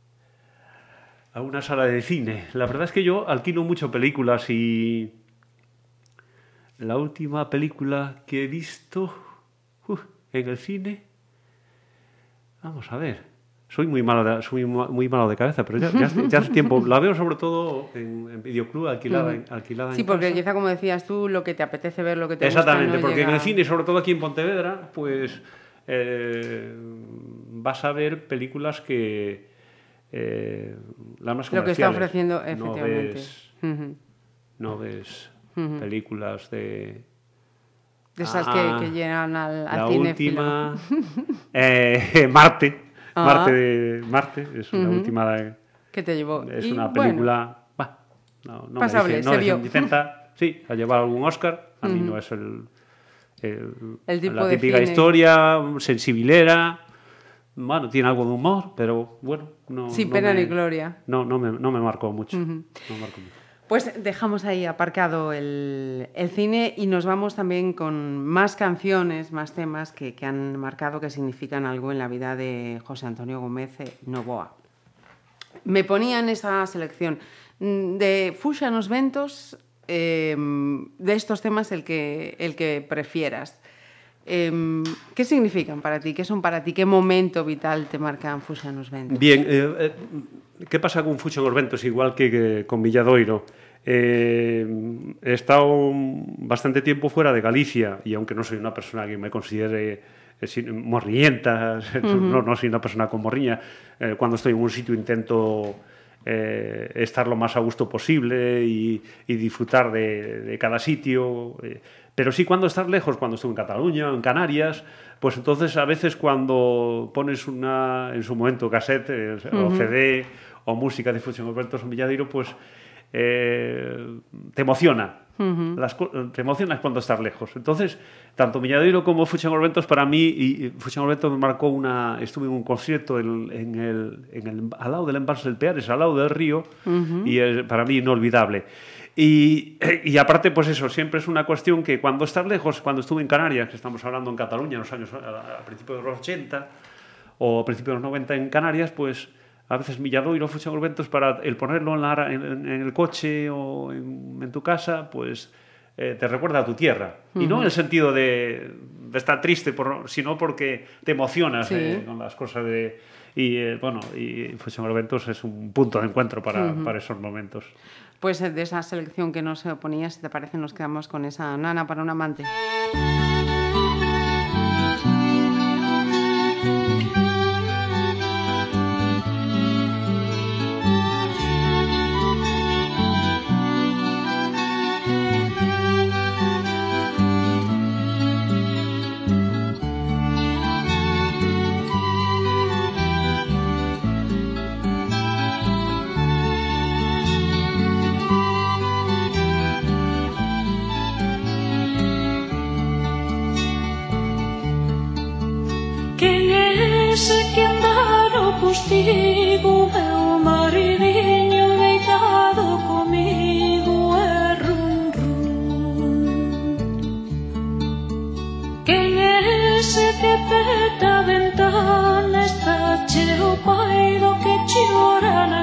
[1.33, 2.45] A una sala de cine.
[2.53, 5.13] La verdad es que yo alquilo mucho películas y
[6.77, 9.13] la última película que he visto
[9.87, 10.01] uf,
[10.33, 11.03] en el cine,
[12.63, 13.31] vamos a ver.
[13.69, 16.51] Soy muy malo de, soy muy, malo de cabeza, pero ya, ya hace, ya hace
[16.51, 16.85] tiempo.
[16.85, 20.35] La veo sobre todo en, en videoclub, alquilada, en, alquilada Sí, en porque casa.
[20.41, 23.07] quizá como decías tú, lo que te apetece ver, lo que te Exactamente, gusta, no
[23.07, 25.41] porque en el cine, sobre todo aquí en Pontevedra, pues
[25.87, 29.50] eh, vas a ver películas que
[30.11, 30.75] eh,
[31.33, 33.13] más Lo que está ofreciendo, No efectivamente.
[33.13, 33.95] ves, Ujú.
[34.59, 35.29] no ves
[35.79, 37.03] películas de...
[38.15, 40.75] De esas Ah, que, que llegan al, al la última...
[41.53, 42.81] eh, Marte.
[43.15, 43.25] Ah.
[43.25, 45.55] Marte, de- Marte es la última...
[45.91, 46.43] que te llevó.
[46.49, 47.57] Es Y, una bueno, película...
[47.77, 47.99] bah,
[48.45, 49.57] no, no Pasable, me se no vio.
[49.57, 51.71] intenta, sí, ha llevado algún Oscar.
[51.81, 52.63] A mí no es el,
[53.41, 54.89] el- El tipo la de típica cine.
[54.91, 56.79] historia, sensibilera.
[57.55, 59.89] Bueno, tiene algo de humor, pero bueno, no.
[59.89, 60.97] Sin no pena me- ni gloria.
[61.07, 62.37] No, no me, no me marcó mucho.
[62.37, 63.35] No me marcó mucho.
[63.67, 69.53] Pues dejamos ahí aparcado el, el cine y nos vamos también con más canciones, más
[69.53, 73.79] temas que, que han marcado, que significan algo en la vida de José Antonio Gómez
[73.79, 74.55] eh, Novoa.
[75.63, 77.19] Me ponía en esa selección
[77.59, 80.35] mm, de Fuxa nos Ventos, eh,
[80.97, 83.61] de estos temas el que, el que prefieras.
[84.25, 84.83] Eh,
[85.15, 86.13] ¿Qué significan para ti?
[86.13, 86.73] ¿Qué son para ti?
[86.73, 89.17] ¿Qué momento vital te marcan Fuxa nos Ventos?
[89.19, 89.91] Bien, eh, eh,
[90.69, 91.83] ¿qué pasa con Fusion Orbentos?
[91.83, 93.45] Igual que, que con Villadoiro.
[93.83, 94.65] Eh,
[95.23, 99.31] he estado bastante tiempo fuera de Galicia y aunque no soy una persona que me
[99.31, 100.01] considere
[100.39, 103.59] eh, sin- morriñenta, no, no soy una persona con morriña,
[103.99, 105.75] eh, cuando estoy en un sitio intento
[106.25, 111.55] eh, estar lo más a gusto posible y, y disfrutar de, de cada sitio.
[111.63, 111.81] eh,
[112.13, 114.83] pero sí cuando estás lejos, cuando estuve en Cataluña, en Canarias,
[115.19, 120.25] pues entonces a veces cuando pones una, en su momento, cassette eh, o CD
[120.65, 122.53] o música de Fusión Alberto Villadeiro, pues
[123.13, 124.19] eh,
[124.53, 125.19] te emociona.
[125.77, 127.51] Las co- te emocionas cuando estás lejos.
[127.55, 127.97] Entonces,
[128.35, 132.19] tanto Villadeiro como Fusión Orbentos para mí, y y Fusión Orbentos me marcó una.
[132.21, 135.89] Estuve en un concierto en, en el, en el- al lado del embalse del Peares,
[135.89, 136.63] al lado del río,
[137.25, 138.65] y es para mí inolvidable.
[139.15, 143.21] Y, y aparte, pues eso, siempre es una cuestión que cuando estás lejos, cuando estuve
[143.21, 146.19] en Canarias, que estamos hablando en Cataluña, en los años, a, a principios de los
[146.19, 146.67] 80
[147.39, 149.27] o a principios de los 90 en Canarias, pues
[149.73, 153.91] a veces Villadoiro, Fusión Orbentos, para el ponerlo en, la- en- en el coche o
[153.93, 155.53] en, en tu casa, pues
[155.97, 157.15] eh, te recuerda a tu tierra.
[157.35, 158.71] Y no en el sentido de,
[159.09, 161.75] de estar triste, por, sino porque te emocionas Sí.
[161.77, 162.99] eh, con las cosas de...
[163.35, 164.85] Y eh, bueno, y Fusión
[165.29, 167.65] es un punto de encuentro para, para esos momentos.
[168.19, 171.55] Pues eh, de esa selección que nos ponía, si te parece, nos quedamos con esa
[171.57, 172.43] nana para un amante.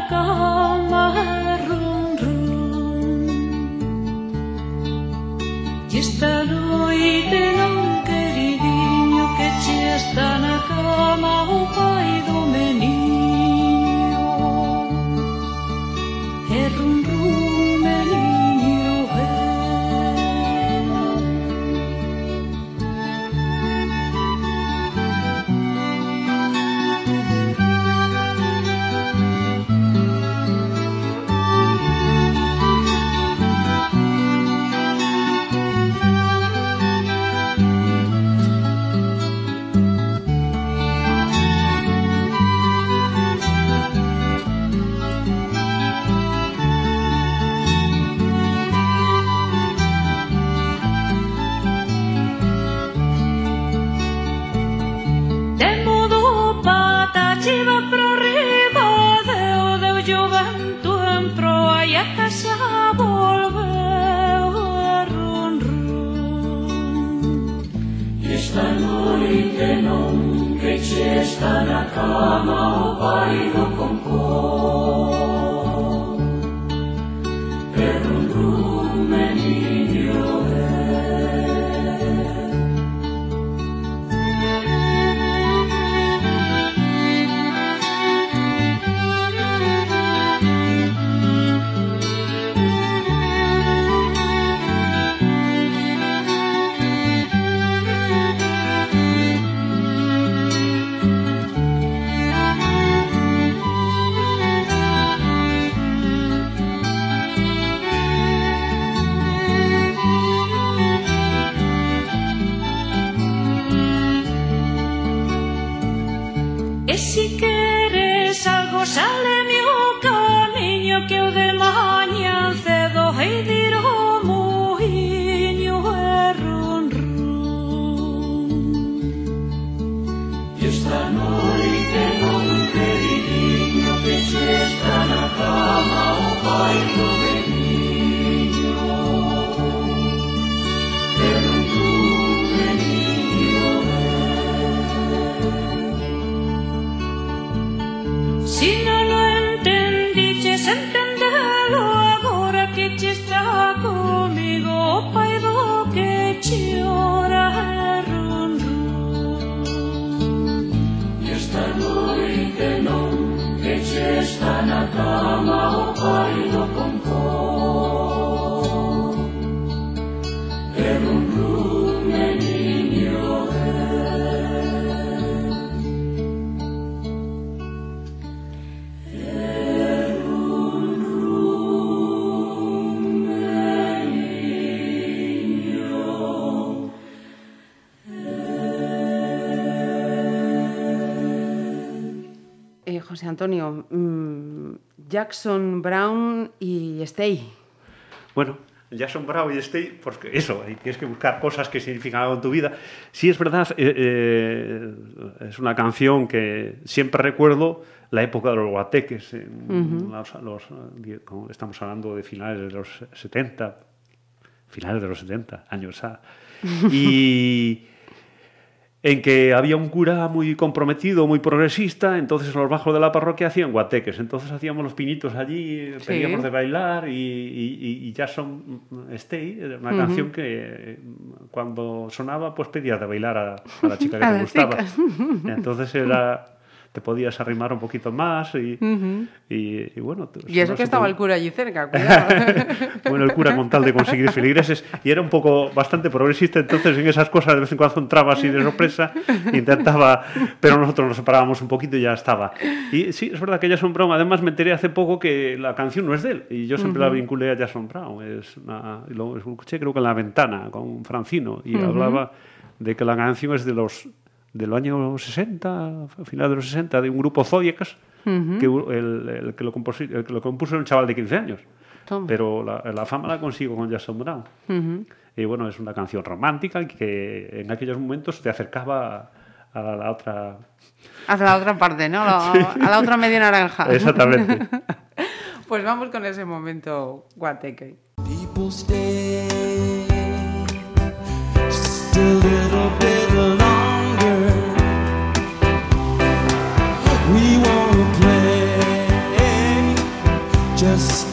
[0.09, 0.58] 高。
[193.29, 194.75] José Antonio, mm,
[195.09, 197.47] Jackson Brown y Stay.
[198.35, 198.57] Bueno,
[198.91, 202.51] Jackson Brown y Stay, porque eso, tienes que buscar cosas que significan algo en tu
[202.51, 202.73] vida.
[203.13, 204.95] Sí, es verdad, eh, eh,
[205.49, 209.35] es una canción que siempre recuerdo la época de los guateques.
[209.35, 210.63] los- los,
[211.51, 213.77] estamos hablando de finales de los 70,
[214.69, 216.21] finales de los 70, años A.
[216.91, 217.87] Y,
[219.03, 223.13] en que había un cura muy comprometido, muy progresista, entonces en los bajos de la
[223.13, 226.07] parroquia hacían guateques, entonces hacíamos los pinitos allí, Sí.
[226.09, 228.15] pedíamos de bailar y, y,
[229.15, 230.99] Stay, una canción que
[231.53, 234.79] cuando sonaba pues pedías de bailar a, a la chica que A te gustaba.
[235.47, 236.58] Entonces era
[236.93, 238.79] te podías arrimar un poquito más y,
[239.49, 240.31] y, y bueno...
[240.47, 242.35] Y eso que estaba el cura allí cerca, cuidado.
[243.11, 246.97] bueno, el cura con tal de conseguir feligreses y era un poco bastante progresista, entonces
[246.97, 249.13] en esas cosas de vez en cuando entraba así de sorpresa,
[249.53, 250.25] intentaba,
[250.61, 252.53] pero nosotros nos separábamos un poquito y ya estaba.
[252.91, 256.07] Y sí, es verdad que Jason Brown, además me enteré hace poco que la canción
[256.07, 259.37] no es de él y yo siempre la vinculé a Jason Brown, es una, lo
[259.37, 262.33] escuché creo que en La Ventana con Francino y hablaba
[262.79, 264.09] de que la canción es de los
[264.59, 269.55] del año 60, a final de los 60, de un grupo Zodiacas, que el, el
[269.55, 271.61] que lo compuso, el que lo compuso era un chaval de 15 años.
[272.05, 272.27] Toma.
[272.27, 274.45] Pero la, la fama la consigo con Jason Brown.
[275.37, 279.31] Y bueno, es una canción romántica que en aquellos momentos te acercaba
[279.73, 280.59] a la, la otra.
[281.27, 282.25] Hasta la otra parte, ¿no?
[282.25, 283.85] La- A la otra media naranja.
[283.95, 284.67] Exactamente.
[285.69, 287.95] Pues vamos con ese momento guateque.
[288.25, 290.07] People stay
[291.55, 293.68] just a little bit longer.
[300.99, 301.28] Just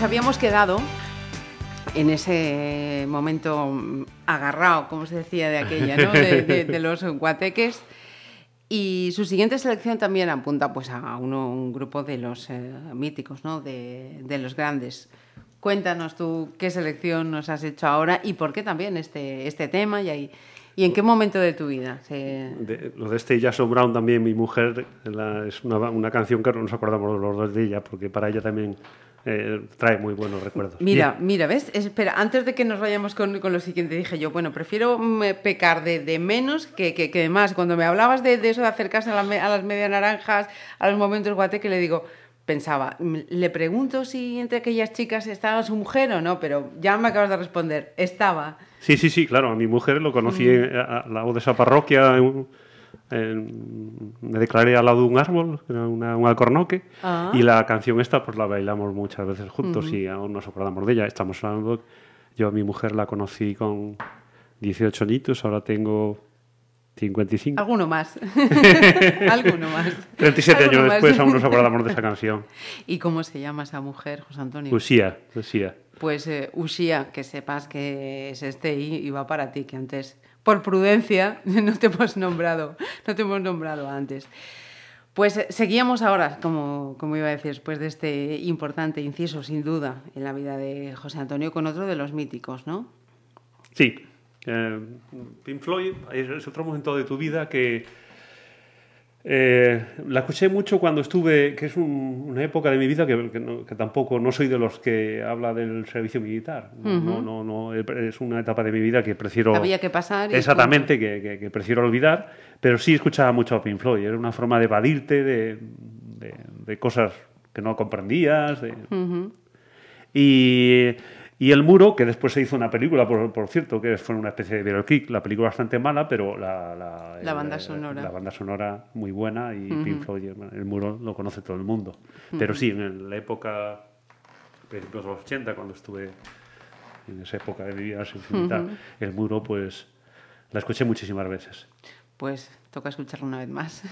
[0.00, 0.78] Nos habíamos quedado
[1.94, 3.70] en ese momento
[4.24, 6.10] agarrado, como se decía de aquella, ¿no?
[6.12, 7.82] de, de- de los guateques.
[8.70, 13.44] Y su siguiente selección también apunta pues, a uno, un grupo de los eh, míticos,
[13.44, 13.60] ¿no?
[13.60, 15.10] de, de los grandes.
[15.60, 20.00] Cuéntanos tú qué selección nos has hecho ahora y por qué también este, este tema
[20.00, 20.30] y, ahí-
[20.76, 21.98] y en qué momento de tu vida.
[22.04, 26.42] se- De- lo de este Jason Brown también, mi mujer, la- es una, una canción
[26.42, 28.76] que no nos acordamos los dos de ella, porque para ella también
[29.26, 30.80] eh, trae muy buenos recuerdos.
[30.80, 31.26] Mira, Bien.
[31.26, 31.70] mira, ¿ves?
[31.74, 35.22] Espera, antes de que nos vayamos con, con lo siguiente, dije yo, bueno, prefiero mm,
[35.42, 37.54] pecar de, de menos que, que, que de más.
[37.54, 40.48] Cuando me hablabas de, de eso de acercarse a, la a las media naranjas,
[40.78, 42.04] a los momentos guate, que le digo,
[42.46, 46.96] pensaba, mm, le pregunto si entre aquellas chicas estaba su mujer o no, pero ya
[46.98, 48.58] me acabas de responder, estaba.
[48.80, 49.50] Sí, sí, sí, claro.
[49.50, 50.74] A mi mujer lo conocí Mm.
[50.76, 52.16] a- al lado de esa parroquia.
[52.16, 52.46] en-
[53.10, 56.82] en- me declaré al lado de un árbol, una- un alcornoque.
[57.02, 57.30] Ah.
[57.34, 60.92] Y la canción esta, pues la bailamos muchas veces juntos y aún nos acordamos de
[60.94, 61.06] ella.
[61.06, 61.82] Estamos hablando.
[62.36, 63.96] Yo a mi mujer la conocí con
[64.60, 66.18] 18 añitos, ahora tengo
[66.96, 67.60] 55.
[67.60, 68.18] Alguno más.
[69.30, 69.92] Alguno más.
[70.16, 71.02] 37 Alguno años más.
[71.02, 72.44] después aún nos acordamos de esa canción.
[72.86, 74.74] ¿Y cómo se llama esa mujer, José Antonio?
[74.74, 75.76] Usía, Usía.
[75.98, 80.18] Pues eh, Ushia, que sepas que es este y, y va para ti, que antes,
[80.42, 82.76] por prudencia, no te hemos nombrado,
[83.06, 84.28] no te hemos nombrado antes.
[85.14, 89.62] Pues eh, seguíamos ahora, como, como iba a decir, después de este importante inciso, sin
[89.62, 92.88] duda, en la vida de José Antonio, con otro de los míticos, ¿no?
[93.74, 93.96] Sí.
[94.46, 94.80] Eh,
[95.44, 97.84] Pink Floyd es es otro momento de tu vida que
[99.22, 103.30] eh, la escuché mucho cuando estuve, que es un- una época de mi vida que,
[103.30, 106.70] que no- que tampoco no soy de los que habla del servicio militar.
[106.82, 109.54] No, no, no, es una etapa de mi vida que prefiero...
[109.54, 114.04] Había que pasar Exactamente, que, que- prefiero olvidar, pero sí escuchaba mucho a Pink Floyd.
[114.06, 115.58] Era una forma de evadirte de,
[116.18, 116.34] de-
[116.66, 117.12] de cosas
[117.52, 118.60] que no comprendías.
[118.62, 118.74] de-
[120.14, 120.96] y,
[121.42, 124.28] y El Muro, que después se hizo una película, por, por cierto, que fue una
[124.28, 128.02] especie de Kick, la película bastante mala, pero la, la, La banda el- sonora.
[128.02, 131.98] La banda sonora muy buena y Pink Floyd, El Muro lo conoce todo el mundo.
[132.38, 133.80] Pero sí, en la época,
[134.68, 136.10] principios de los 80, cuando estuve
[137.08, 138.04] en esa época de mi vida
[139.00, 139.88] El Muro, pues
[140.50, 141.66] la escuché muchísimas veces.
[142.18, 143.82] Pues toca escucharlo una vez más.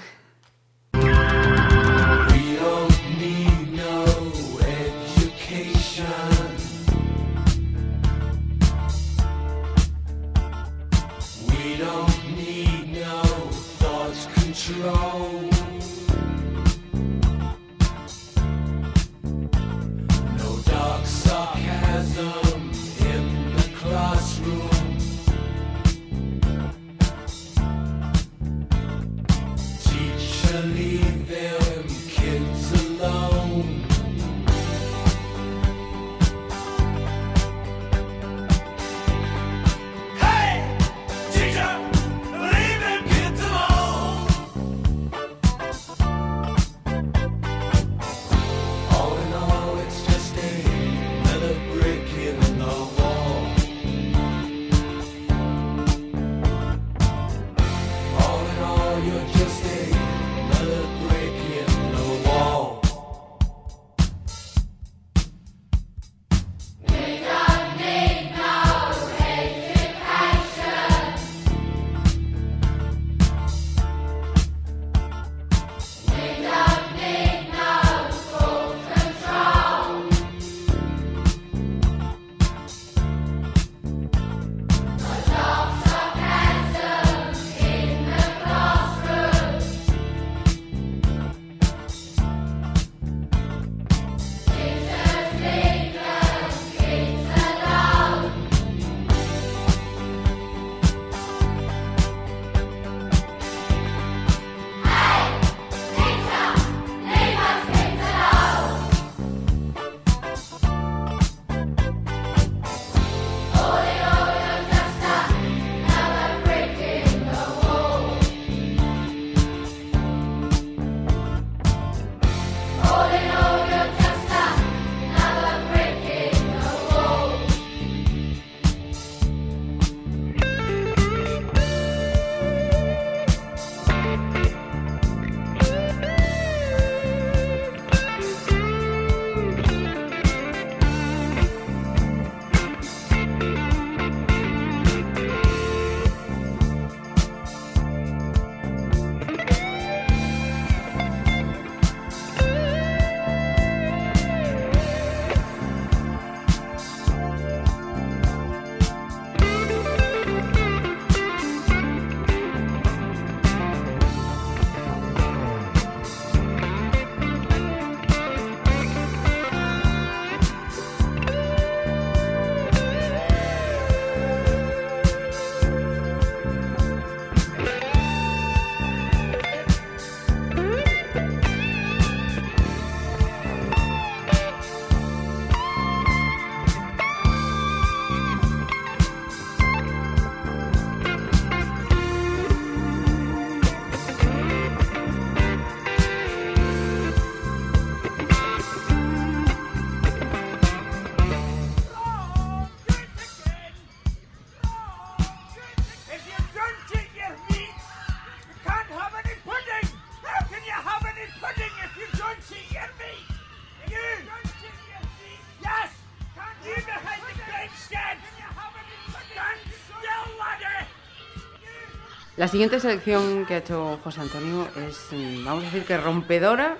[222.38, 226.76] La siguiente selección que ha hecho José Antonio es, mm, vamos a decir que rompedora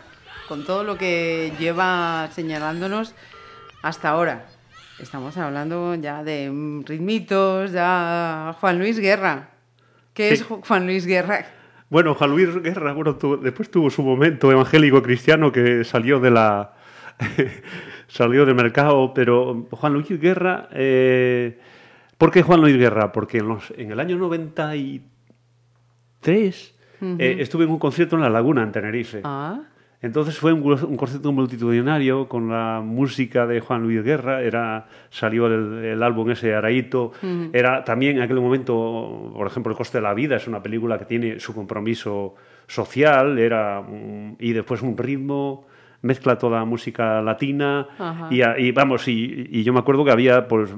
[0.47, 3.15] con todo lo que lleva señalándonos
[3.83, 4.47] hasta ahora.
[5.01, 9.51] Estamos hablando ya de mm, ritmitos, ya Juan Luis Guerra.
[10.15, 10.35] ¿Qué Sí.
[10.35, 11.45] es Ju- Juan Luis Guerra?
[11.91, 16.31] Bueno, Juan Luis Guerra, bueno, tuvo- después tuvo su momento evangélico cristiano que salió de
[16.31, 16.75] la
[18.07, 21.59] salió del mercado, pero Juan Luis Guerra, eh,
[22.17, 23.11] ¿por qué Juan Luis Guerra?
[23.11, 25.01] Porque en, los- en el año 93
[27.01, 29.21] eh, estuve en un concierto en La Laguna, en Tenerife.
[29.25, 29.61] Ah,
[30.01, 35.85] Entonces fue un, concierto multitudinario con la música de Juan Luis Guerra, era, salió el,
[35.85, 37.13] el álbum ese Araíto,
[37.53, 40.99] era también en aquel momento, por ejemplo, El coste de la vida, es una película
[40.99, 42.35] que tiene su compromiso
[42.67, 43.83] social, era
[44.39, 45.67] y después un ritmo,
[46.03, 47.89] mezcla toda música latina,
[48.31, 50.71] y, vamos, y, y yo me acuerdo que había pues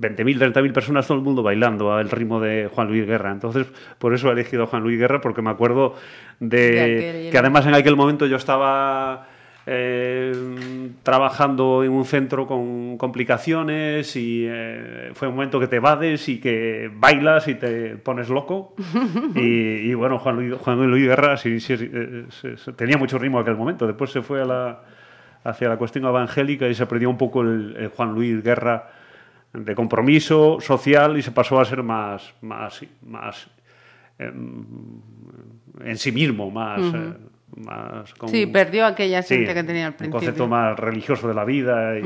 [0.00, 3.32] 20.000, 30.000 personas, todo el mundo bailando al ritmo de Juan Luis Guerra.
[3.32, 3.66] Entonces,
[3.98, 5.94] por eso he elegido a Juan Luis Guerra, porque me acuerdo
[6.40, 9.26] de, que además en aquel momento yo estaba
[9.66, 10.32] eh,
[11.02, 16.40] trabajando en un centro con complicaciones y eh, fue un momento que te evades y
[16.40, 18.74] que bailas y te pones loco.
[19.34, 19.40] y,
[19.90, 23.38] y bueno, Juan Luis, Juan Luis Guerra sí, sí, eh, se- se- tenía mucho ritmo
[23.38, 23.86] en aquel momento.
[23.86, 24.80] Después se fue a la,
[25.44, 28.90] hacia la cuestión evangélica y se perdió un poco el, el Juan Luis Guerra
[29.52, 33.48] de compromiso social y se pasó a ser más, más, más
[34.18, 34.64] em,
[35.84, 37.12] en sí mismo, más, eh,
[37.56, 40.18] más con- sí, perdió aquella Sí, esencia que tenía al un principio.
[40.20, 42.02] concepto más religioso de la vida, y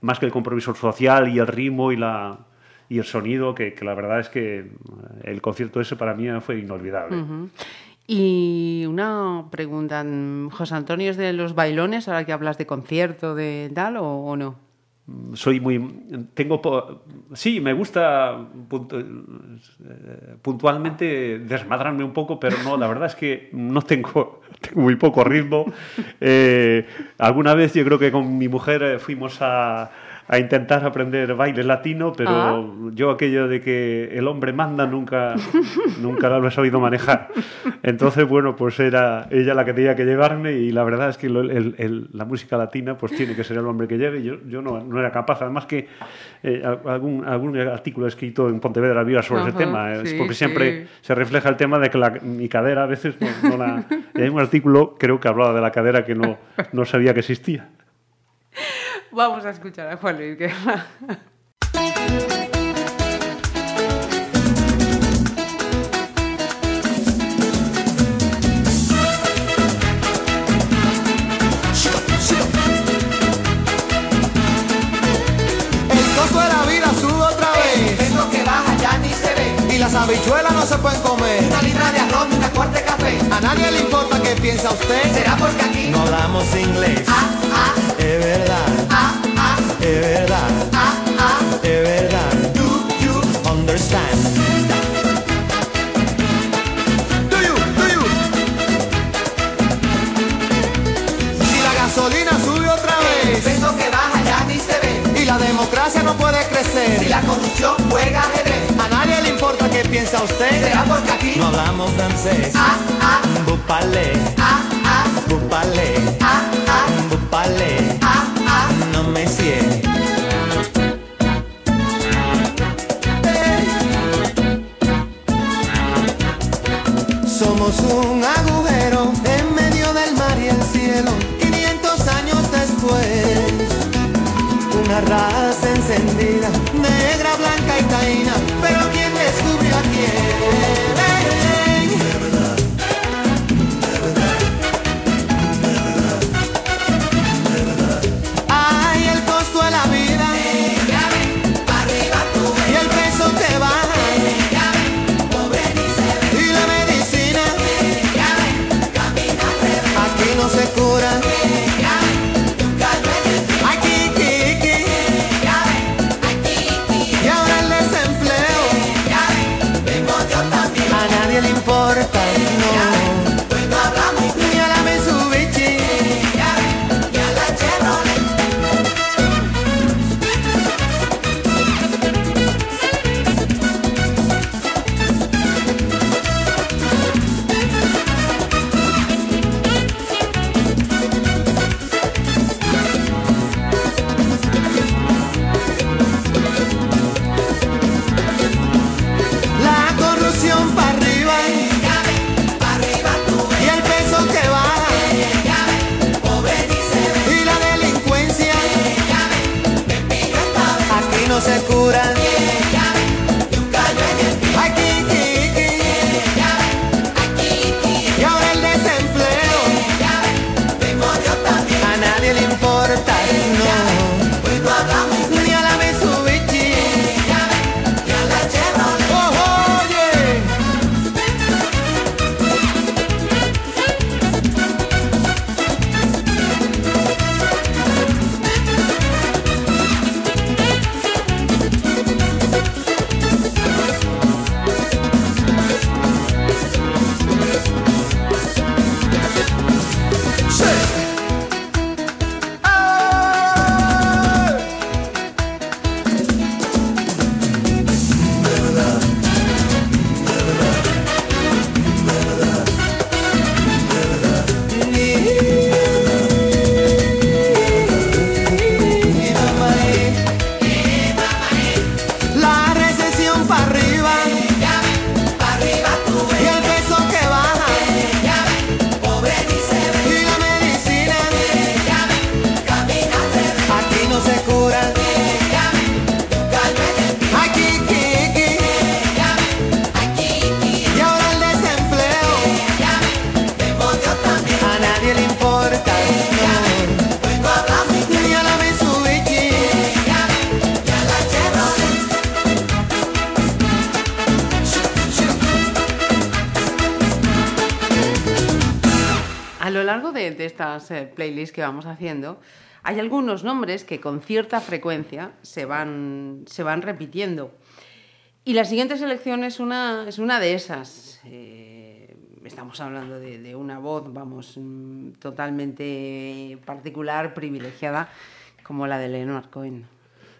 [0.00, 2.38] más que el compromiso social y el ritmo y la
[2.88, 4.66] y el sonido, que, que la verdad es que eh,
[5.24, 7.20] el concierto ese para mí fue inolvidable.
[8.06, 13.34] Y una pregunta, mm, José Antonio, ¿es de los bailones ahora que hablas de concierto,
[13.34, 14.54] de tal o, o no?
[15.34, 15.78] Soy muy
[16.34, 16.60] tengo
[17.32, 18.48] sí me gusta
[18.92, 24.96] eh, puntualmente desmadrarme un poco pero no la verdad es que no tengo, tengo muy
[24.96, 25.66] poco ritmo.
[26.20, 26.86] Eh,
[27.18, 29.90] alguna vez yo creo que con mi mujer eh, fuimos a,
[30.28, 32.64] a intentar aprender baile latino pero Ah.
[32.92, 35.34] yo aquello de que el hombre manda nunca
[36.00, 37.28] nunca lo he sabido manejar
[37.82, 41.28] entonces bueno pues era ella la que tenía que llevarme y la verdad es que
[41.28, 44.36] lo- el- el- la música latina pues tiene que ser el hombre que lleve yo,
[44.48, 45.86] yo no, no era capaz además que
[46.42, 50.10] eh, al- algún, algún artículo escrito en Pontevedra Viva sobre ese Ajá, tema eh, es
[50.10, 50.90] sí, porque siempre sí.
[51.02, 54.22] se refleja el tema de que la- mi cadera a veces no, no la y
[54.22, 56.36] hay un artículo creo que hablaba de la cadera que no,
[56.72, 57.68] no sabía que existía
[59.16, 60.86] Vamos a escuchar a Juan Luis Guerra.
[75.88, 77.98] El costo de la vida sube otra vez.
[77.98, 79.74] Eso que baja ya ni se ve.
[79.74, 81.42] Y las habichuelas no se pueden comer.
[81.42, 83.18] Una libra de arroz y una cuarta de café.
[83.32, 85.10] A nadie le importa qué piensa usted.
[85.14, 85.88] Será porque aquí.
[85.88, 87.02] No hablamos inglés.
[87.08, 91.38] Ah, ah, Es verdad, ah, ah, es verdad, ah, ah.
[91.62, 92.32] es verdad.
[92.54, 92.68] Do
[93.02, 93.14] you
[93.50, 94.20] Understand.
[97.30, 98.02] Do you, do you?
[101.50, 103.42] Si la gasolina sube otra vez.
[103.44, 105.20] Peso que baja ya ni se ve.
[105.20, 107.08] Y la democracia no puede Si crecer.
[107.10, 108.70] la corrupción juega ajedrez.
[108.78, 110.50] A nadie le importa qué piensa usted.
[110.68, 111.34] Será porque aquí.
[111.38, 112.52] No hablamos francés.
[112.54, 116.86] Ah, ah, Vous parlez, ah, ah, vous parlez, ah, ah,
[117.30, 117.98] parlez.
[118.02, 118.68] ah, ah.
[118.92, 119.82] No me sigue.
[127.26, 131.10] Somos un agujero en medio del mar y el cielo.
[131.40, 133.38] 500 años después,
[134.84, 136.48] una raza encendida,
[200.36, 200.85] canción para
[311.66, 312.40] vamos haciendo,
[312.82, 317.52] hay algunos nombres que con cierta frecuencia se van, se van repitiendo.
[318.44, 321.20] Y la siguiente selección es una, es una de esas.
[321.24, 322.14] Eh,
[322.44, 328.08] estamos hablando de, de una voz, vamos, mm, totalmente particular, privilegiada,
[328.62, 329.84] como la de Leonard Cohen.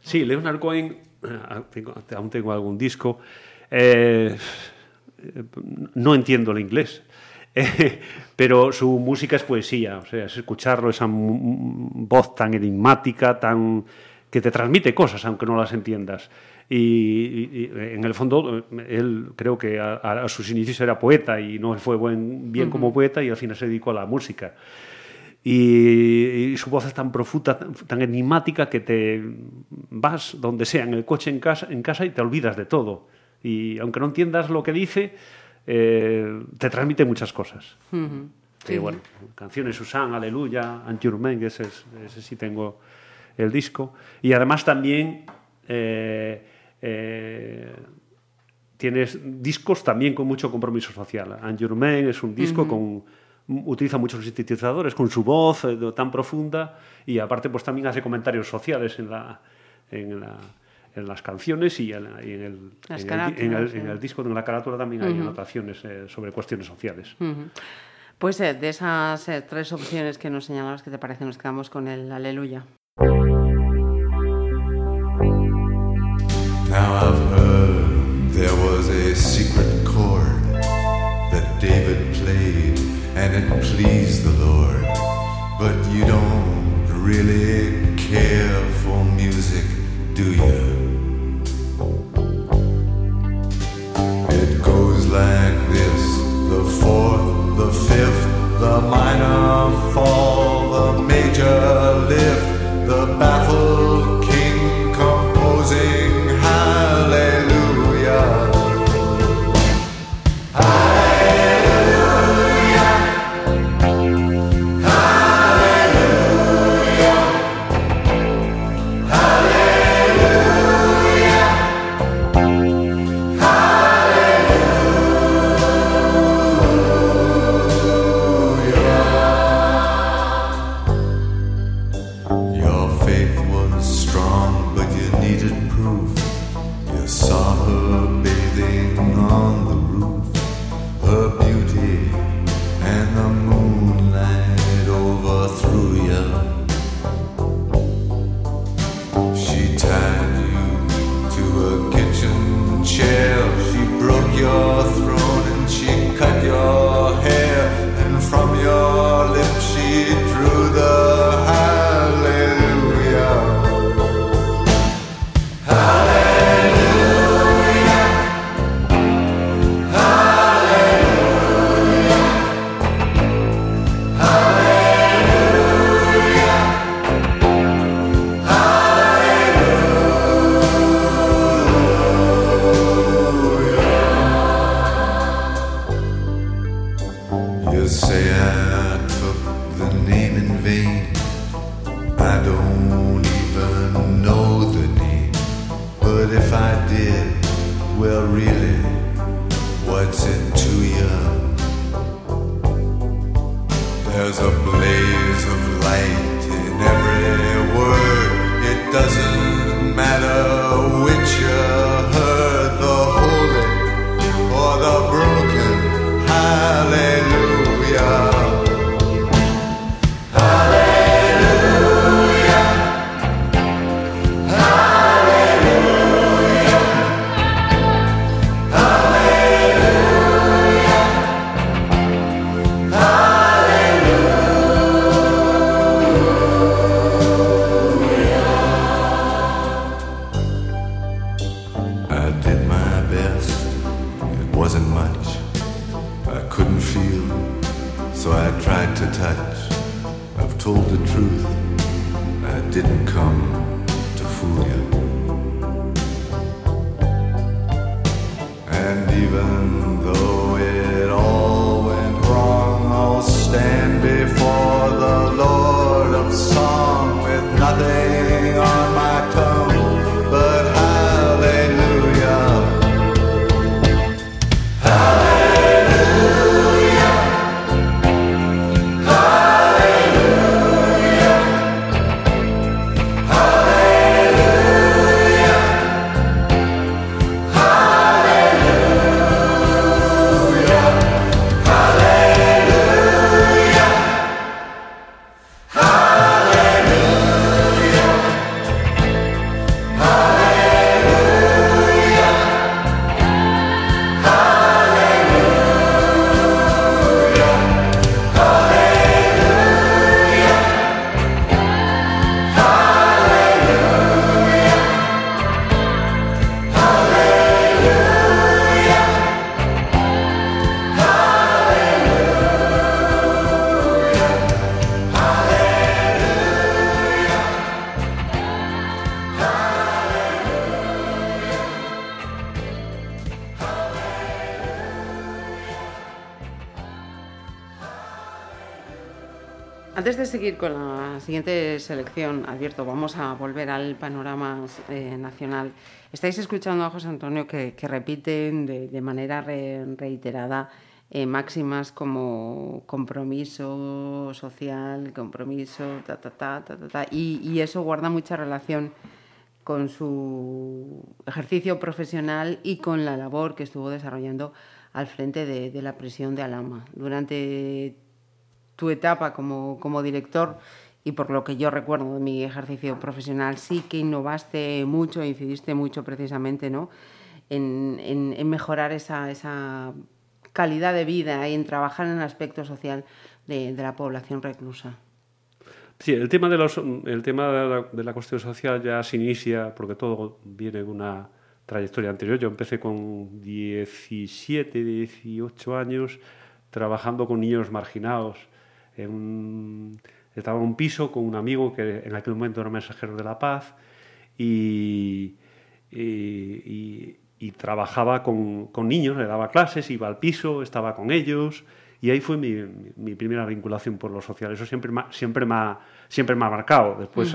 [0.02, 3.18] Sí, Leonard Cohen, eh, aún tengo algún disco.
[3.72, 4.36] eh,
[5.94, 7.02] no entiendo el inglés,
[7.56, 8.00] eh,
[8.36, 9.98] pero su música es poesía.
[9.98, 13.84] O sea, es escucharlo, esa voz tan enigmática, tan
[14.30, 16.30] que te transmite cosas, aunque no las entiendas.
[16.68, 21.40] Y, y- y, en el fondo, eh, él creo que a, sus inicios era poeta
[21.40, 24.54] y no fue buen, bien como poeta y al final se dedicó a la música.
[25.44, 29.22] Y, y su voz es tan profunda, tan, tan enigmática que te
[29.90, 33.06] vas donde sea, en el coche, en casa, en casa y te olvidas de todo.
[33.44, 35.14] Y aunque no entiendas lo que dice,
[35.66, 37.76] eh, te transmite muchas cosas.
[38.68, 38.98] Y bueno,
[39.34, 42.80] canciones Susan, Aleluya, Anturmen, ese, es- ese sí tengo
[43.36, 43.94] el disco.
[44.22, 45.24] Y además también
[45.68, 46.46] eh,
[46.82, 47.72] eh,
[48.76, 51.38] tienes discos también con mucho compromiso social.
[51.42, 53.04] Anjurmen es un disco con
[53.48, 58.48] utiliza muchos sintetizadores con su voz eh, tan profunda y aparte pues también hace comentarios
[58.48, 59.40] sociales en la
[59.92, 60.36] en la-
[60.96, 64.22] en las canciones y en, en el, Las en, el, en el- en el disco
[64.22, 67.14] de la carátula también hay anotaciones eh, sobre cuestiones sociales.
[67.20, 67.48] Ujú.
[68.18, 71.24] Pues eh, de esas eh, tres opciones que nos señalabas, ¿qué te parece?
[71.24, 72.64] Nos quedamos con el Aleluya.
[76.68, 80.42] Now I've heard there was a secret chord
[81.32, 82.78] that David played
[83.16, 84.84] and it pleased the Lord.
[85.58, 89.64] But you don't really care for music,
[90.14, 90.85] do you?
[95.16, 96.02] Like this.
[96.52, 97.26] The fourth,
[97.62, 98.24] the fifth,
[98.64, 101.58] the minor fall, the major
[102.10, 102.48] lift,
[102.90, 103.75] the baffled
[340.46, 345.72] seguir con la siguiente selección, advierto, vamos a volver al panorama eh, nacional.
[346.12, 350.68] Estáis escuchando a José Antonio que, que repiten de, de manera re- reiterada
[351.10, 357.82] eh, máximas como compromiso social, compromiso, ta, ta, ta, ta, ta, ta, y, y eso
[357.82, 358.92] guarda mucha relación
[359.64, 364.52] con su ejercicio profesional y con la labor que estuvo desarrollando
[364.92, 366.84] al frente de, de la prisión de Alama.
[366.94, 367.96] Durante
[368.76, 370.58] tu etapa como, como director
[371.04, 375.28] y por lo que yo recuerdo de mi ejercicio profesional, sí que innovaste mucho e
[375.28, 376.90] incidiste mucho precisamente ¿no?
[377.48, 379.92] en, en- en mejorar esa, esa
[380.52, 383.04] calidad de vida y en trabajar en el aspecto social
[383.46, 384.96] de, de la población reclusa.
[385.98, 389.16] Sí, el tema, de los, el tema de, la, de la cuestión social ya se
[389.16, 391.28] inicia porque todo viene de una
[391.64, 392.38] trayectoria anterior.
[392.38, 396.18] Yo empecé con 17, 18 años
[396.70, 398.36] trabajando con niños marginados.
[398.96, 400.00] En un-
[400.34, 403.38] estaba en un piso con un amigo que en aquel momento era mensajero de la
[403.38, 403.74] paz
[404.38, 405.34] y,
[405.90, 411.10] y- y- y trabajaba con, con niños, le daba clases, iba al piso, estaba con
[411.10, 411.64] ellos
[412.00, 414.52] y ahí fue mi, primera vinculación por lo social.
[414.52, 415.78] Eso siempre, me ha- siempre, me, ha,
[416.08, 416.96] siempre me ha marcado.
[416.98, 417.34] Después,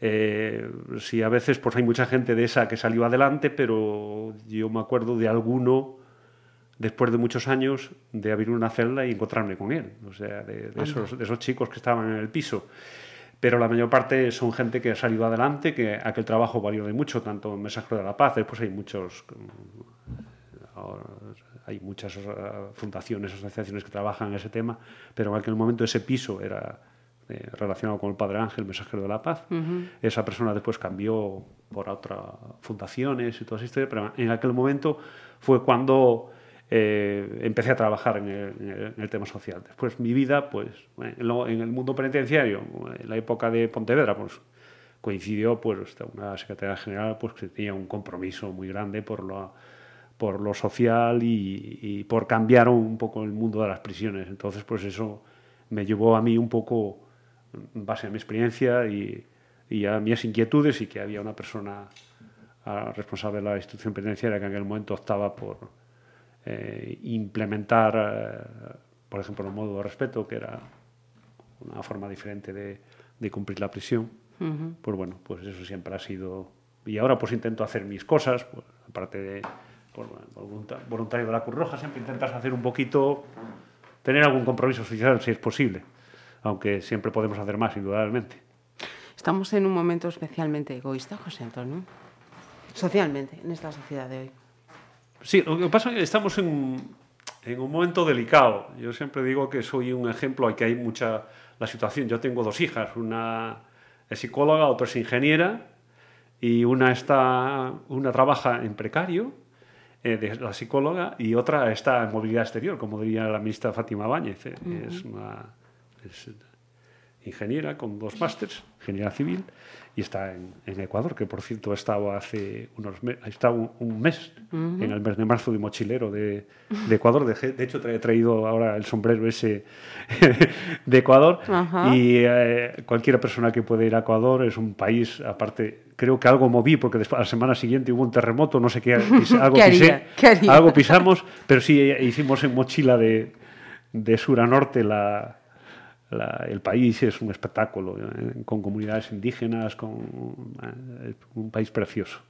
[0.00, 4.68] eh, sí, a veces pues hay mucha gente de esa que salió adelante, pero yo
[4.70, 5.96] me acuerdo de alguno
[6.80, 10.70] después de muchos años de abrir una celda y encontrarme con él, o sea, de,
[10.70, 12.66] de esos, de esos chicos que estaban en el piso.
[13.38, 16.94] Pero la mayor parte son gente que ha salido adelante, que aquel trabajo valió de
[16.94, 20.80] mucho, tanto en Mensajero de la Paz, después hay muchos, mm,
[21.66, 22.22] hay muchas eh,
[22.72, 24.78] fundaciones, asociaciones que trabajan en ese tema,
[25.14, 26.80] pero en aquel momento ese piso era
[27.28, 29.44] eh, relacionado con el Padre Ángel, Mensajero de la Paz.
[30.00, 32.20] Esa persona después cambió por otras
[32.62, 34.98] fundaciones y toda esa historia, pero en aquel momento
[35.40, 36.30] fue cuando
[36.70, 39.62] eh, empecé a trabajar en el, en el- en el tema social.
[39.66, 40.68] Después mi vida, pues,
[40.98, 42.60] en, lo- en el mundo penitenciario,
[43.00, 44.40] en la época de Pontevedra, pues
[45.00, 49.52] coincidió pues una secretaria general pues que tenía un compromiso muy grande por lo
[50.18, 54.62] por lo social y, y por cambiar un poco el mundo de las prisiones entonces
[54.64, 55.22] pues eso
[55.70, 56.98] me llevó a mí un poco
[57.74, 59.26] en base a mi experiencia y,
[59.70, 61.88] y a mis inquietudes y que había una persona
[62.94, 65.56] responsable de la institución penitenciaria que en aquel momento optaba por
[66.44, 68.78] eh, implementar eh,
[69.08, 70.60] por ejemplo el modo de respeto que era
[71.60, 72.80] una forma diferente de,
[73.18, 74.10] de cumplir la prisión
[74.80, 76.50] pues bueno, pues eso siempre ha sido...
[76.86, 79.42] Y ahora pues intento hacer mis cosas, pues, aparte de
[80.88, 83.24] voluntario de la Cruz Roja, siempre intentas hacer un poquito,
[84.02, 85.82] tener algún compromiso social si es posible,
[86.42, 88.40] aunque siempre podemos hacer más, indudablemente.
[89.14, 91.82] Estamos en un momento especialmente egoísta, José Antonio,
[92.72, 94.30] socialmente, en esta sociedad de hoy.
[95.22, 96.76] Sí, lo que pasa es que estamos en,
[97.44, 98.68] en un momento delicado.
[98.78, 101.24] Yo siempre digo que soy un ejemplo, hay que hay mucha
[101.58, 102.08] la situación.
[102.08, 103.58] Yo tengo dos hijas, una
[104.08, 105.66] es psicóloga, otra es ingeniera,
[106.40, 109.32] y una está, una trabaja en precario,
[110.02, 114.06] eh, de la psicóloga, y otra está en movilidad exterior, como diría la ministra Fátima
[114.06, 114.46] Báñez.
[114.46, 114.54] eh,
[114.88, 115.44] Es una,
[116.04, 116.30] es-
[117.26, 119.44] ingeniera con dos másters, ingeniera civil,
[119.96, 123.70] y está en, en Ecuador, que por cierto ha estado hace unos meses, estado un,
[123.80, 126.46] un mes, en el mes de marzo de mochilero de,
[126.88, 127.24] de Ecuador.
[127.24, 129.64] De, de hecho, he traído ahora el sombrero ese
[130.86, 131.40] de Ecuador.
[131.46, 131.94] Ajá.
[131.94, 136.28] Y eh, cualquier persona que puede ir a Ecuador es un país, aparte, creo que
[136.28, 138.94] algo moví, porque después, a la semana siguiente hubo un terremoto, no sé qué,
[139.40, 143.32] algo pisé, ¿Qué algo pisamos, pero sí eh, hicimos en mochila de,
[143.92, 145.39] de sur a norte la,
[146.10, 149.90] la- el país es un espectáculo, eh, con comunidades indígenas, con
[150.62, 152.20] eh, un país precioso.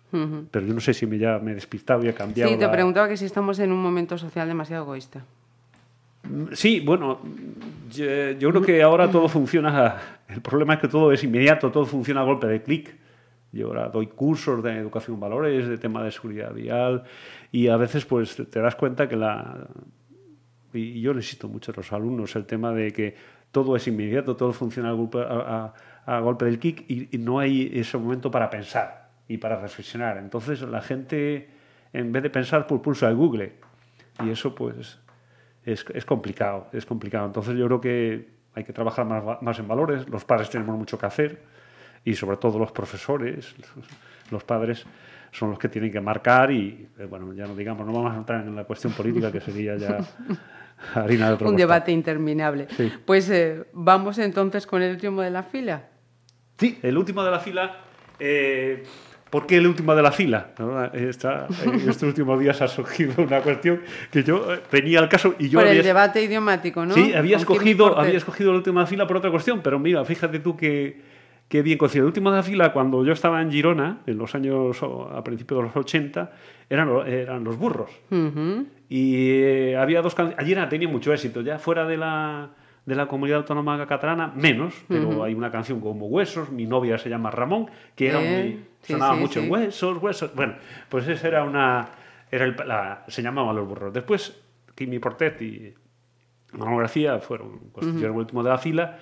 [0.51, 2.51] Pero yo no sé si me ya me he despistado y he cambiado.
[2.51, 5.25] Sí, te la- preguntaba que si estamos en un momento social demasiado egoísta.
[6.53, 7.21] Sí, bueno,
[7.91, 8.05] yo,
[8.39, 9.97] yo creo que ahora todo funciona.
[10.29, 12.95] El problema es que todo es inmediato, todo funciona a golpe de clic.
[13.53, 17.03] Yo ahora doy cursos de educación valores, de tema de seguridad vial,
[17.51, 19.67] y a veces pues te- te das cuenta que la.
[20.73, 23.17] Y yo necesito mucho a los alumnos el tema de que
[23.53, 28.51] todo es inmediato, todo funciona a golpe, del clic y, no hay ese momento para
[28.51, 30.19] pensar y para reflexionar.
[30.19, 31.49] Entonces la gente,
[31.93, 33.53] en vez de pensar, pues pulsa el Google.
[34.25, 34.99] Y eso pues
[35.65, 37.27] es, es complicado, es complicado.
[37.27, 40.99] Entonces yo creo que hay que trabajar más, más en valores, los padres tenemos mucho
[40.99, 41.43] que hacer
[42.05, 43.55] y sobre todo los profesores,
[44.31, 44.85] los padres
[45.33, 48.17] son los que tienen que marcar y, eh, bueno, ya no digamos, no vamos a
[48.17, 49.99] entrar en la cuestión política que sería ya
[50.95, 52.67] harina de otro Un debate interminable.
[52.77, 52.93] Sí.
[53.05, 55.85] Pues eh, vamos entonces con el último de la fila.
[56.59, 57.79] Sí, el último de la fila.
[58.19, 58.83] eh,
[59.31, 60.49] ¿Por qué el último de la fila?
[60.59, 60.85] ¿No?
[60.87, 63.81] Esta- en estos últimos días ha surgido una cuestión
[64.11, 66.95] que yo eh, venía al caso y yo Por el había- debate idiomático, ¿no?
[66.95, 70.05] Sí, había escogido, había escogido el último de la fila por otra cuestión, pero mira,
[70.05, 71.01] fíjate tú que,
[71.51, 72.05] que bien coincidido.
[72.07, 74.79] El último de la fila, cuando yo estaba en Girona, en los años,
[75.13, 76.31] a principios de los 80,
[76.71, 77.91] eran, eran los burros.
[78.13, 78.67] Ujú.
[78.89, 80.39] Y eh, había dos canciones.
[80.41, 82.51] Allí era- tenía mucho éxito, ya fuera de la,
[82.87, 87.09] de la comunidad autónoma catalana, menos, pero hay una canción como Huesos, mi novia se
[87.11, 87.67] llama Ramón,
[87.97, 89.49] que era Eh, muy, sí, sonaba sí, mucho sí.
[89.49, 90.33] Huesos, Huesos.
[90.37, 90.55] Bueno,
[90.89, 91.89] pues esa era una.
[92.31, 93.93] Era el- la- se llamaban los burros.
[93.93, 94.41] Después,
[94.77, 95.75] Kimi Portet y
[96.53, 98.99] Manolo García fueron constituyeron el último de la fila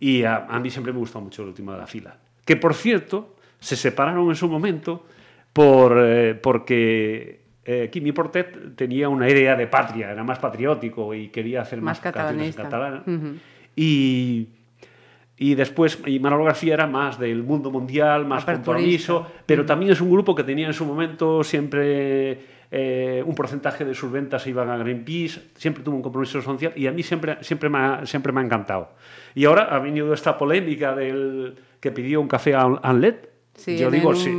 [0.00, 2.16] y a, a mí siempre me gustó mucho el último de la fila.
[2.44, 5.06] Que por cierto, se separaron en su momento
[5.52, 11.28] por, eh, porque eh, Kimi Portet tenía una idea de patria, era más patriótico y
[11.28, 13.02] quería hacer más, Más canciones en catalán.
[13.06, 13.38] Ujú.
[13.76, 14.48] Y,
[15.38, 20.00] y después, y Manolo García era más del mundo mundial, más compromiso, pero también es
[20.00, 22.38] un grupo que tenía en su momento siempre
[22.70, 26.72] eh, un porcentaje de sus ventas se iban a Greenpeace, siempre tuvo un compromiso social
[26.76, 28.90] y a mí siempre, siempre, me, ha, siempre me ha encantado.
[29.34, 33.30] Y ahora ha venido esta polémica del que pidió un café a Anlet.
[33.54, 34.30] Sí, Yo digo, en sí.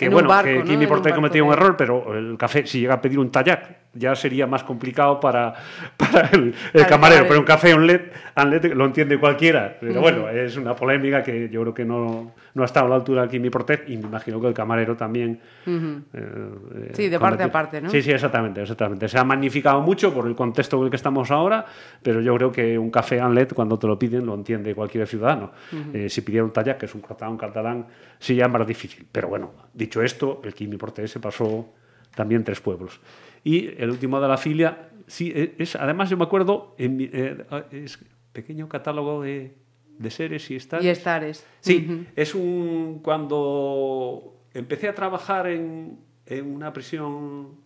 [0.00, 0.64] Que en bueno, barco, que ¿no?
[0.64, 3.76] Kimi Portet barco cometió un error, pero el café, si llega a pedir un tallac,
[3.92, 5.54] ya sería más complicado para,
[5.96, 7.24] para el, el camarero.
[7.28, 9.76] Pero un café Anlet, Anlet lo entiende cualquiera.
[9.80, 12.94] Pero bueno, es una polémica que yo creo que no, no ha estado a la
[12.96, 15.40] altura de Kimi Portet y me imagino que el camarero también.
[15.66, 17.90] eh, eh, Sí, de parte a cometió- parte, ¿no?
[17.90, 19.08] Sí, sí, exactamente, exactamente.
[19.08, 21.64] Se ha magnificado mucho por el contexto en el que estamos ahora,
[22.02, 25.50] pero yo creo que un café Anlet, cuando te lo piden, lo entiende cualquier ciudadano.
[25.92, 27.86] Eh, si pidiera un tallac, que es un catalán, un catalán,
[28.18, 29.04] sí ya es más difícil.
[29.10, 29.50] Pero bueno,
[29.90, 31.68] dicho esto, el Kimi Portet se pasó
[32.14, 33.00] también tres pueblos.
[33.42, 37.10] Y el último de la filia, sí, e- es, además yo me acuerdo, en mi-
[37.12, 37.98] eh, es
[38.32, 39.52] pequeño catálogo de,
[39.98, 40.86] de seres y estares.
[40.86, 41.44] Y estares.
[41.58, 42.04] Sí, Ujú.
[42.14, 43.00] es un.
[43.02, 47.56] Cuando empecé a trabajar en, en una prisión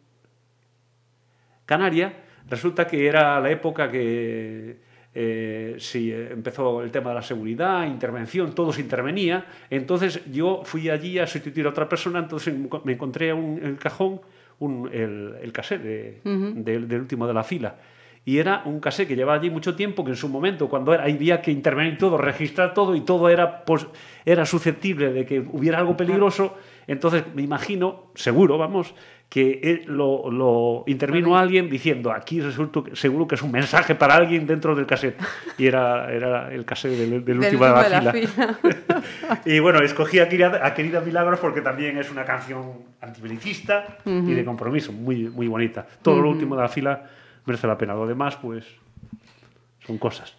[1.67, 4.79] canaria, resulta que era la época que
[5.15, 9.47] eh, eh, empezó el tema de la seguridad, intervención, todo se intervenía.
[9.70, 12.55] Entonces yo fui allí a sustituir a otra persona, entonces
[12.85, 14.20] me encontré un- en el cajón
[14.59, 16.20] un- el, el cassette de-
[16.62, 17.77] del, del último de la fila.
[18.27, 21.05] Y era un cassette que llevaba allí mucho tiempo, que en su momento, cuando era-
[21.05, 23.86] había que intervenir todo, registrar todo y todo era, pues,
[24.24, 28.95] era susceptible de que hubiera algo peligroso, entonces me imagino, seguro, vamos,
[29.29, 34.47] que lo, lo intervino alguien diciendo, aquí resulta seguro que es un mensaje para alguien
[34.47, 35.21] dentro del cassette.
[35.59, 38.55] Y era, era el cassette del, del último de la último fila.
[38.55, 39.41] fila.
[39.45, 44.35] y bueno, escogí a Querida, a Querida Milagros porque también es una canción antibelicista y
[44.35, 45.85] de compromiso, muy, muy bonita.
[46.03, 47.05] Todo lo último de la fila
[47.45, 47.95] merece la pena.
[47.95, 48.65] Lo demás, pues,
[49.85, 50.37] son cosas.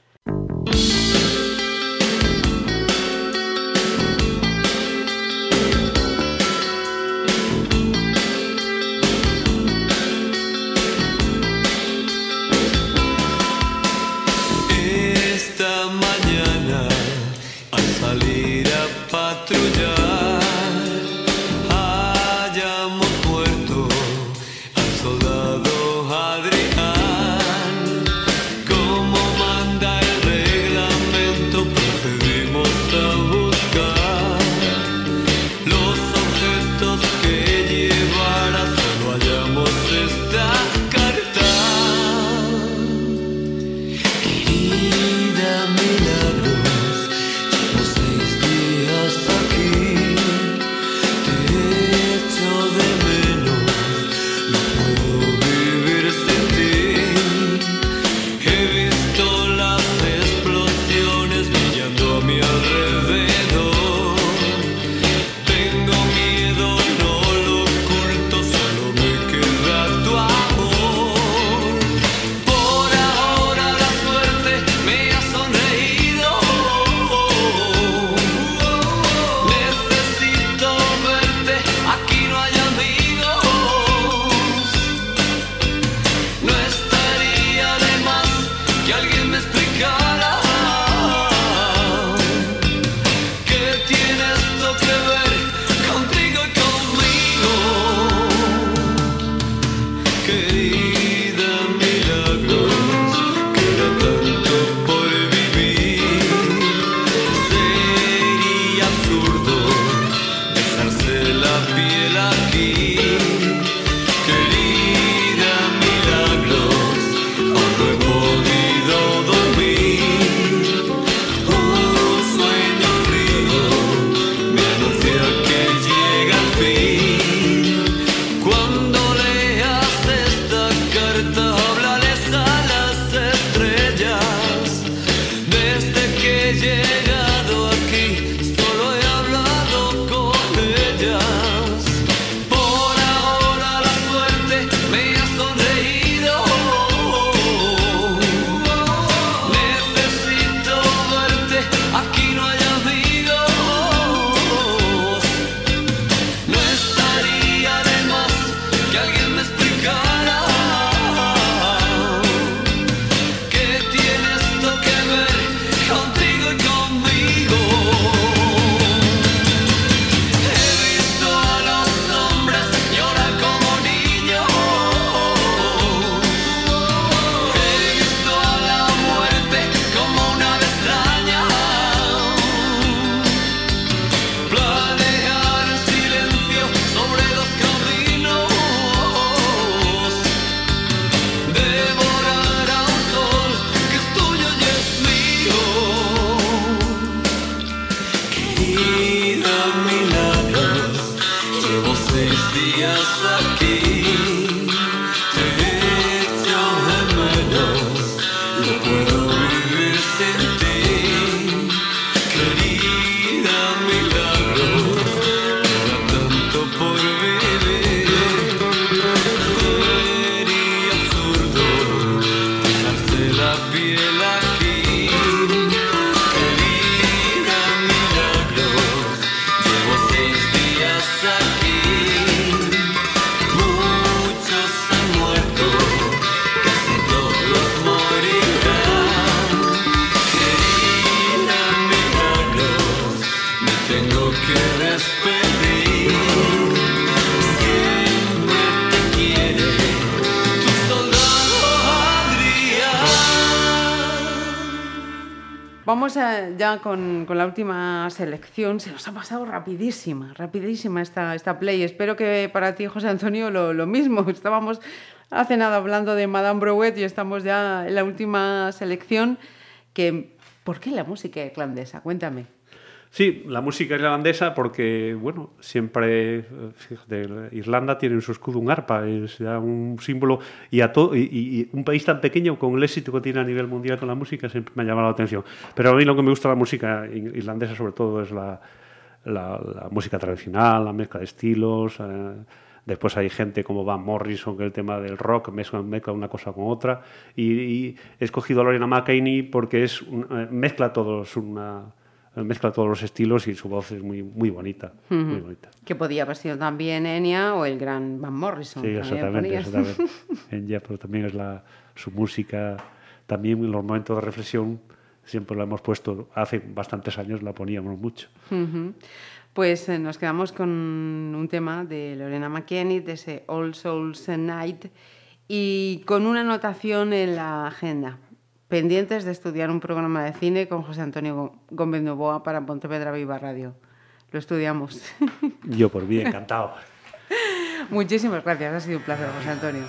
[258.56, 261.84] Se nos ha pasado rapidísima, rapidísima esta, esta play.
[261.84, 264.22] Espero que para ti, José Antonio, lo, lo mismo.
[264.30, 264.80] Estábamos
[265.30, 269.40] hace nada hablando de Madame Brouet y estamos ya en la última selección.
[269.92, 272.00] Que, ¿Por qué la música irlandesa?
[272.00, 272.55] Cuéntame.
[273.16, 276.44] Sí, la música irlandesa porque, bueno, siempre,
[276.76, 277.22] fíjate,
[277.54, 280.40] Irlanda tiene en su escudo un arpa, es ya un símbolo,
[280.70, 283.46] y, a to- y, y- un país tan pequeño con el éxito que tiene a
[283.46, 285.46] nivel mundial con la música siempre me ha llamado la atención.
[285.74, 288.32] Pero a mí lo que me gusta de la música ir- irlandesa sobre todo es
[288.32, 288.60] la,
[289.24, 291.96] la- la música tradicional, la mezcla de estilos.
[292.02, 292.34] eh,
[292.86, 296.52] Después hay gente como Van Morrison, que el tema del rock mezcla, mezcla una cosa
[296.52, 297.02] con otra.
[297.34, 301.86] Y, y he escogido a Lorena McKinney porque es un- eh, mezcla todos una
[302.36, 305.70] mezcla todos los estilos y su voz es muy muy bonita, muy bonita.
[305.84, 308.84] Que podía haber sido también Enya o el gran Van Morrison.
[308.84, 310.06] Sí, exactamente, exactamente.
[310.52, 311.64] Enya, pero también es la
[311.96, 312.78] su música,
[313.26, 314.80] también en los momentos de reflexión
[315.26, 318.30] siempre la hemos puesto, hace bastantes años la poníamos mucho.
[319.54, 324.88] Pues eh, nos quedamos con un tema de Lorena McKenny, de ese All Souls Night,
[325.48, 328.20] y con una anotación en la agenda.
[328.68, 333.12] Pendientes de estudiar un programa de cine con José Antonio Gó- Gómez Novoa para Pontevedra
[333.12, 333.74] Viva Radio.
[334.32, 335.02] Lo estudiamos.
[335.64, 336.74] Yo por mí, encantado.
[337.90, 339.84] Muchísimas gracias, ha sido un placer, José Antonio.